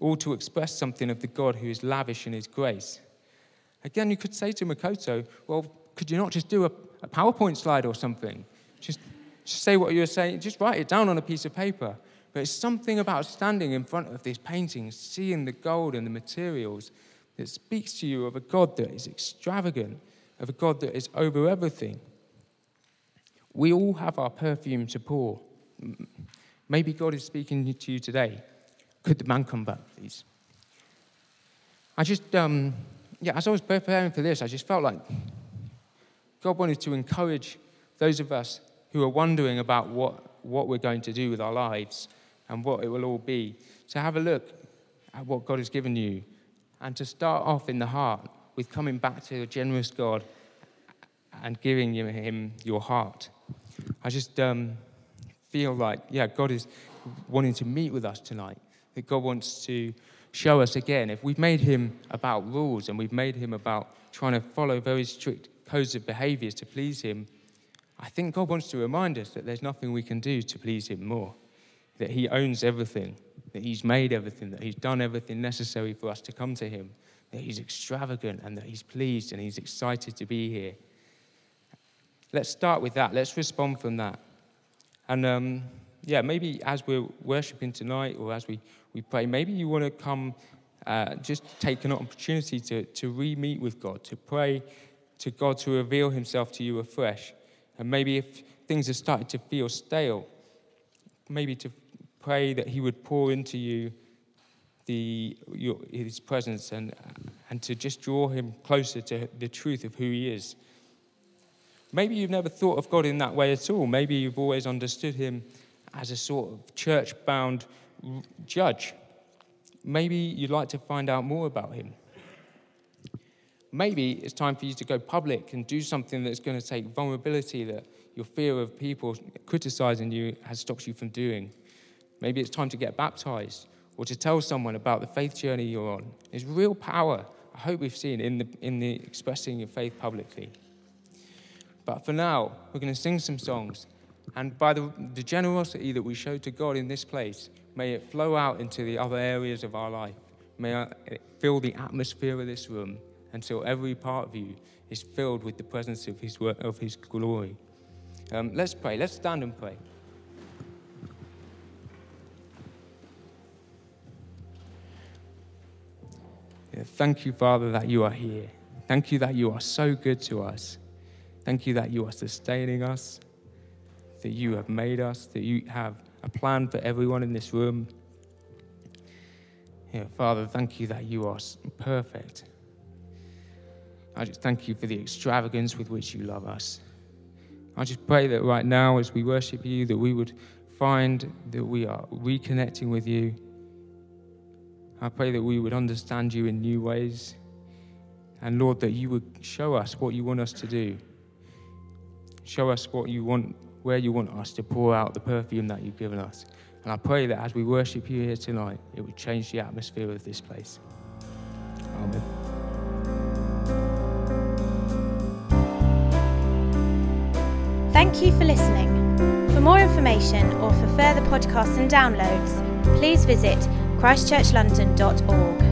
all 0.00 0.16
to 0.16 0.32
express 0.32 0.74
something 0.74 1.10
of 1.10 1.20
the 1.20 1.26
God 1.26 1.56
who 1.56 1.68
is 1.68 1.82
lavish 1.82 2.26
in 2.26 2.32
his 2.32 2.46
grace. 2.46 3.00
Again, 3.84 4.10
you 4.10 4.16
could 4.16 4.34
say 4.34 4.52
to 4.52 4.64
Makoto, 4.64 5.26
well, 5.46 5.66
could 5.96 6.10
you 6.10 6.16
not 6.16 6.30
just 6.30 6.48
do 6.48 6.64
a, 6.64 6.70
a 7.02 7.08
PowerPoint 7.08 7.58
slide 7.58 7.84
or 7.84 7.94
something? 7.94 8.46
Just, 8.80 9.00
just 9.44 9.62
say 9.62 9.76
what 9.76 9.92
you're 9.92 10.06
saying, 10.06 10.40
just 10.40 10.62
write 10.62 10.80
it 10.80 10.88
down 10.88 11.10
on 11.10 11.18
a 11.18 11.22
piece 11.22 11.44
of 11.44 11.54
paper. 11.54 11.94
But 12.32 12.40
it's 12.40 12.50
something 12.50 13.00
about 13.00 13.26
standing 13.26 13.72
in 13.72 13.84
front 13.84 14.14
of 14.14 14.22
this 14.22 14.38
painting, 14.38 14.90
seeing 14.92 15.44
the 15.44 15.52
gold 15.52 15.94
and 15.94 16.06
the 16.06 16.10
materials 16.10 16.90
that 17.42 17.48
speaks 17.48 17.94
to 17.94 18.06
you 18.06 18.24
of 18.26 18.36
a 18.36 18.40
God 18.40 18.76
that 18.76 18.92
is 18.92 19.08
extravagant, 19.08 19.98
of 20.38 20.48
a 20.48 20.52
God 20.52 20.78
that 20.78 20.96
is 20.96 21.08
over 21.12 21.48
everything. 21.48 21.98
We 23.52 23.72
all 23.72 23.94
have 23.94 24.16
our 24.16 24.30
perfume 24.30 24.86
to 24.86 25.00
pour. 25.00 25.40
Maybe 26.68 26.92
God 26.92 27.14
is 27.14 27.24
speaking 27.24 27.74
to 27.74 27.92
you 27.92 27.98
today. 27.98 28.40
Could 29.02 29.18
the 29.18 29.24
man 29.24 29.42
come 29.42 29.64
back, 29.64 29.80
please? 29.96 30.22
I 31.98 32.04
just, 32.04 32.32
um, 32.36 32.74
yeah, 33.20 33.36
as 33.36 33.48
I 33.48 33.50
was 33.50 33.60
preparing 33.60 34.12
for 34.12 34.22
this, 34.22 34.40
I 34.40 34.46
just 34.46 34.68
felt 34.68 34.84
like 34.84 35.00
God 36.44 36.56
wanted 36.56 36.80
to 36.82 36.94
encourage 36.94 37.58
those 37.98 38.20
of 38.20 38.30
us 38.30 38.60
who 38.92 39.02
are 39.02 39.08
wondering 39.08 39.58
about 39.58 39.88
what, 39.88 40.44
what 40.44 40.68
we're 40.68 40.78
going 40.78 41.00
to 41.00 41.12
do 41.12 41.28
with 41.28 41.40
our 41.40 41.52
lives 41.52 42.06
and 42.48 42.64
what 42.64 42.84
it 42.84 42.88
will 42.88 43.04
all 43.04 43.18
be, 43.18 43.56
to 43.88 43.98
have 43.98 44.14
a 44.14 44.20
look 44.20 44.48
at 45.12 45.26
what 45.26 45.44
God 45.44 45.58
has 45.58 45.68
given 45.68 45.96
you 45.96 46.22
and 46.82 46.96
to 46.96 47.04
start 47.04 47.46
off 47.46 47.68
in 47.68 47.78
the 47.78 47.86
heart 47.86 48.28
with 48.56 48.70
coming 48.70 48.98
back 48.98 49.22
to 49.24 49.42
a 49.42 49.46
generous 49.46 49.90
God 49.90 50.24
and 51.42 51.58
giving 51.60 51.94
Him 51.94 52.52
your 52.64 52.80
heart. 52.80 53.30
I 54.02 54.10
just 54.10 54.38
um, 54.38 54.76
feel 55.48 55.74
like, 55.74 56.00
yeah, 56.10 56.26
God 56.26 56.50
is 56.50 56.66
wanting 57.28 57.54
to 57.54 57.64
meet 57.64 57.92
with 57.92 58.04
us 58.04 58.20
tonight, 58.20 58.58
that 58.94 59.06
God 59.06 59.22
wants 59.22 59.64
to 59.66 59.94
show 60.32 60.60
us 60.60 60.76
again. 60.76 61.08
If 61.08 61.22
we've 61.24 61.38
made 61.38 61.60
Him 61.60 61.98
about 62.10 62.50
rules 62.52 62.88
and 62.88 62.98
we've 62.98 63.12
made 63.12 63.36
Him 63.36 63.54
about 63.54 63.94
trying 64.12 64.32
to 64.32 64.40
follow 64.40 64.80
very 64.80 65.04
strict 65.04 65.48
codes 65.64 65.94
of 65.94 66.04
behaviors 66.04 66.54
to 66.54 66.66
please 66.66 67.00
Him, 67.00 67.26
I 67.98 68.08
think 68.08 68.34
God 68.34 68.48
wants 68.48 68.68
to 68.68 68.76
remind 68.76 69.18
us 69.18 69.30
that 69.30 69.46
there's 69.46 69.62
nothing 69.62 69.92
we 69.92 70.02
can 70.02 70.20
do 70.20 70.42
to 70.42 70.58
please 70.58 70.88
Him 70.88 71.04
more, 71.04 71.34
that 71.98 72.10
He 72.10 72.28
owns 72.28 72.64
everything, 72.64 73.16
that 73.52 73.62
He's 73.62 73.84
made 73.84 74.12
everything, 74.12 74.50
that 74.50 74.62
He's 74.62 74.74
done 74.74 75.00
everything 75.00 75.40
necessary 75.40 75.92
for 75.92 76.08
us 76.08 76.20
to 76.22 76.32
come 76.32 76.54
to 76.56 76.68
Him, 76.68 76.90
that 77.30 77.40
He's 77.40 77.58
extravagant 77.58 78.40
and 78.44 78.56
that 78.56 78.64
He's 78.64 78.82
pleased 78.82 79.32
and 79.32 79.40
He's 79.40 79.58
excited 79.58 80.16
to 80.16 80.26
be 80.26 80.50
here. 80.50 80.74
Let's 82.32 82.48
start 82.48 82.80
with 82.80 82.94
that. 82.94 83.12
Let's 83.12 83.36
respond 83.36 83.80
from 83.80 83.98
that. 83.98 84.18
And 85.08 85.26
um, 85.26 85.62
yeah, 86.04 86.22
maybe 86.22 86.62
as 86.64 86.86
we're 86.86 87.06
worshiping 87.22 87.72
tonight 87.72 88.16
or 88.18 88.32
as 88.32 88.48
we, 88.48 88.60
we 88.94 89.02
pray, 89.02 89.26
maybe 89.26 89.52
you 89.52 89.68
want 89.68 89.84
to 89.84 89.90
come, 89.90 90.34
uh, 90.86 91.16
just 91.16 91.42
take 91.60 91.84
an 91.84 91.92
opportunity 91.92 92.58
to, 92.60 92.84
to 92.84 93.10
re 93.10 93.36
meet 93.36 93.60
with 93.60 93.78
God, 93.78 94.02
to 94.04 94.16
pray 94.16 94.62
to 95.18 95.30
God 95.30 95.58
to 95.58 95.70
reveal 95.70 96.10
Himself 96.10 96.50
to 96.52 96.64
you 96.64 96.78
afresh. 96.78 97.32
And 97.78 97.90
maybe 97.90 98.16
if 98.16 98.42
things 98.66 98.88
are 98.88 98.94
starting 98.94 99.26
to 99.28 99.38
feel 99.38 99.68
stale, 99.68 100.26
maybe 101.28 101.54
to 101.56 101.70
pray 102.22 102.54
that 102.54 102.68
He 102.68 102.80
would 102.80 103.04
pour 103.04 103.32
into 103.32 103.58
you 103.58 103.92
the, 104.86 105.36
your, 105.52 105.78
His 105.90 106.20
presence 106.20 106.72
and, 106.72 106.94
and 107.50 107.60
to 107.62 107.74
just 107.74 108.00
draw 108.00 108.28
Him 108.28 108.54
closer 108.62 109.00
to 109.02 109.28
the 109.38 109.48
truth 109.48 109.84
of 109.84 109.94
who 109.94 110.04
He 110.04 110.32
is. 110.32 110.56
Maybe 111.94 112.14
you've 112.14 112.30
never 112.30 112.48
thought 112.48 112.78
of 112.78 112.88
God 112.88 113.04
in 113.04 113.18
that 113.18 113.34
way 113.34 113.52
at 113.52 113.68
all. 113.68 113.86
Maybe 113.86 114.14
you've 114.14 114.38
always 114.38 114.66
understood 114.66 115.14
him 115.14 115.42
as 115.92 116.10
a 116.10 116.16
sort 116.16 116.50
of 116.50 116.74
church 116.74 117.14
bound 117.26 117.66
judge. 118.46 118.94
Maybe 119.84 120.16
you'd 120.16 120.50
like 120.50 120.70
to 120.70 120.78
find 120.78 121.10
out 121.10 121.24
more 121.24 121.46
about 121.46 121.74
him. 121.74 121.92
Maybe 123.72 124.12
it's 124.12 124.32
time 124.32 124.56
for 124.56 124.64
you 124.64 124.74
to 124.74 124.84
go 124.84 124.98
public 124.98 125.52
and 125.52 125.66
do 125.66 125.82
something 125.82 126.24
that's 126.24 126.40
going 126.40 126.58
to 126.58 126.66
take 126.66 126.86
vulnerability 126.94 127.64
that 127.64 127.84
your 128.14 128.24
fear 128.24 128.58
of 128.58 128.78
people 128.78 129.14
criticizing 129.44 130.10
you 130.10 130.34
has 130.42 130.60
stopped 130.60 130.86
you 130.86 130.94
from 130.94 131.08
doing. 131.08 131.52
Maybe 132.22 132.40
it's 132.40 132.50
time 132.50 132.68
to 132.68 132.76
get 132.76 132.96
baptized 132.96 133.66
or 133.96 134.04
to 134.04 134.14
tell 134.14 134.40
someone 134.40 134.76
about 134.76 135.00
the 135.00 135.08
faith 135.08 135.36
journey 135.36 135.64
you're 135.64 135.90
on. 135.90 136.04
There's 136.30 136.44
real 136.44 136.72
power, 136.72 137.26
I 137.52 137.58
hope 137.58 137.80
we've 137.80 137.96
seen, 137.96 138.20
in 138.20 138.38
the, 138.38 138.46
in 138.60 138.78
the 138.78 138.94
expressing 138.94 139.58
your 139.58 139.68
faith 139.68 139.98
publicly. 139.98 140.50
But 141.84 142.06
for 142.06 142.12
now, 142.12 142.52
we're 142.72 142.78
going 142.78 142.94
to 142.94 143.00
sing 143.00 143.18
some 143.18 143.40
songs. 143.40 143.88
And 144.36 144.56
by 144.56 144.72
the, 144.72 144.92
the 145.14 145.22
generosity 145.24 145.90
that 145.90 146.02
we 146.02 146.14
show 146.14 146.38
to 146.38 146.50
God 146.52 146.76
in 146.76 146.86
this 146.86 147.04
place, 147.04 147.50
may 147.74 147.92
it 147.92 148.08
flow 148.08 148.36
out 148.36 148.60
into 148.60 148.84
the 148.84 148.98
other 148.98 149.16
areas 149.18 149.64
of 149.64 149.74
our 149.74 149.90
life. 149.90 150.14
May 150.58 150.80
it 151.06 151.20
fill 151.40 151.58
the 151.58 151.74
atmosphere 151.74 152.40
of 152.40 152.46
this 152.46 152.70
room 152.70 152.98
until 153.32 153.64
every 153.64 153.96
part 153.96 154.28
of 154.28 154.36
you 154.36 154.54
is 154.90 155.02
filled 155.02 155.42
with 155.42 155.56
the 155.56 155.64
presence 155.64 156.06
of 156.06 156.20
His, 156.20 156.38
of 156.40 156.78
his 156.78 156.94
glory. 156.94 157.56
Um, 158.30 158.52
let's 158.54 158.74
pray. 158.74 158.96
Let's 158.96 159.14
stand 159.14 159.42
and 159.42 159.58
pray. 159.58 159.76
Thank 166.84 167.24
you, 167.26 167.32
Father, 167.32 167.70
that 167.72 167.88
you 167.88 168.04
are 168.04 168.10
here. 168.10 168.48
Thank 168.88 169.12
you 169.12 169.18
that 169.20 169.34
you 169.34 169.50
are 169.50 169.60
so 169.60 169.94
good 169.94 170.20
to 170.22 170.42
us. 170.42 170.78
Thank 171.44 171.66
you 171.66 171.74
that 171.74 171.90
you 171.90 172.06
are 172.06 172.12
sustaining 172.12 172.82
us, 172.82 173.20
that 174.22 174.30
you 174.30 174.54
have 174.56 174.68
made 174.68 175.00
us, 175.00 175.26
that 175.26 175.42
you 175.42 175.64
have 175.68 175.96
a 176.22 176.28
plan 176.28 176.68
for 176.68 176.78
everyone 176.78 177.22
in 177.22 177.32
this 177.32 177.52
room. 177.52 177.88
Yeah, 179.92 180.04
Father, 180.16 180.46
thank 180.46 180.80
you 180.80 180.86
that 180.86 181.04
you 181.04 181.26
are 181.26 181.38
perfect. 181.78 182.44
I 184.14 184.24
just 184.24 184.42
thank 184.42 184.68
you 184.68 184.74
for 184.74 184.86
the 184.86 185.00
extravagance 185.00 185.76
with 185.76 185.90
which 185.90 186.14
you 186.14 186.24
love 186.24 186.46
us. 186.46 186.80
I 187.76 187.84
just 187.84 188.06
pray 188.06 188.26
that 188.26 188.42
right 188.42 188.64
now, 188.64 188.98
as 188.98 189.14
we 189.14 189.22
worship 189.22 189.64
you, 189.64 189.86
that 189.86 189.96
we 189.96 190.12
would 190.12 190.34
find 190.78 191.32
that 191.50 191.64
we 191.64 191.86
are 191.86 192.04
reconnecting 192.12 192.88
with 192.90 193.06
you. 193.06 193.34
I 195.02 195.08
pray 195.08 195.32
that 195.32 195.42
we 195.42 195.58
would 195.58 195.72
understand 195.72 196.32
you 196.32 196.46
in 196.46 196.60
new 196.60 196.80
ways. 196.80 197.34
And 198.40 198.60
Lord, 198.60 198.78
that 198.80 198.92
you 198.92 199.10
would 199.10 199.38
show 199.40 199.74
us 199.74 200.00
what 200.00 200.14
you 200.14 200.22
want 200.22 200.38
us 200.38 200.52
to 200.52 200.66
do. 200.68 200.96
Show 202.44 202.70
us 202.70 202.86
what 202.92 203.08
you 203.08 203.24
want, 203.24 203.56
where 203.82 203.98
you 203.98 204.12
want 204.12 204.30
us 204.30 204.52
to 204.52 204.62
pour 204.62 204.94
out 204.94 205.12
the 205.12 205.18
perfume 205.18 205.66
that 205.66 205.82
you've 205.82 205.96
given 205.96 206.20
us. 206.20 206.44
And 206.84 206.92
I 206.92 206.96
pray 206.96 207.26
that 207.26 207.40
as 207.40 207.52
we 207.52 207.64
worship 207.64 208.08
you 208.08 208.22
here 208.22 208.36
tonight, 208.36 208.78
it 208.94 209.00
would 209.00 209.16
change 209.16 209.50
the 209.50 209.58
atmosphere 209.58 210.08
of 210.08 210.22
this 210.22 210.40
place. 210.40 210.78
Amen. 211.96 212.22
Thank 217.92 218.22
you 218.22 218.30
for 218.38 218.44
listening. 218.44 218.88
For 219.52 219.60
more 219.60 219.80
information 219.80 220.52
or 220.54 220.72
for 220.72 220.86
further 220.96 221.22
podcasts 221.22 221.76
and 221.76 221.90
downloads, 221.90 222.98
please 222.98 223.24
visit 223.24 223.58
christchurchlondon.org. 224.02 225.71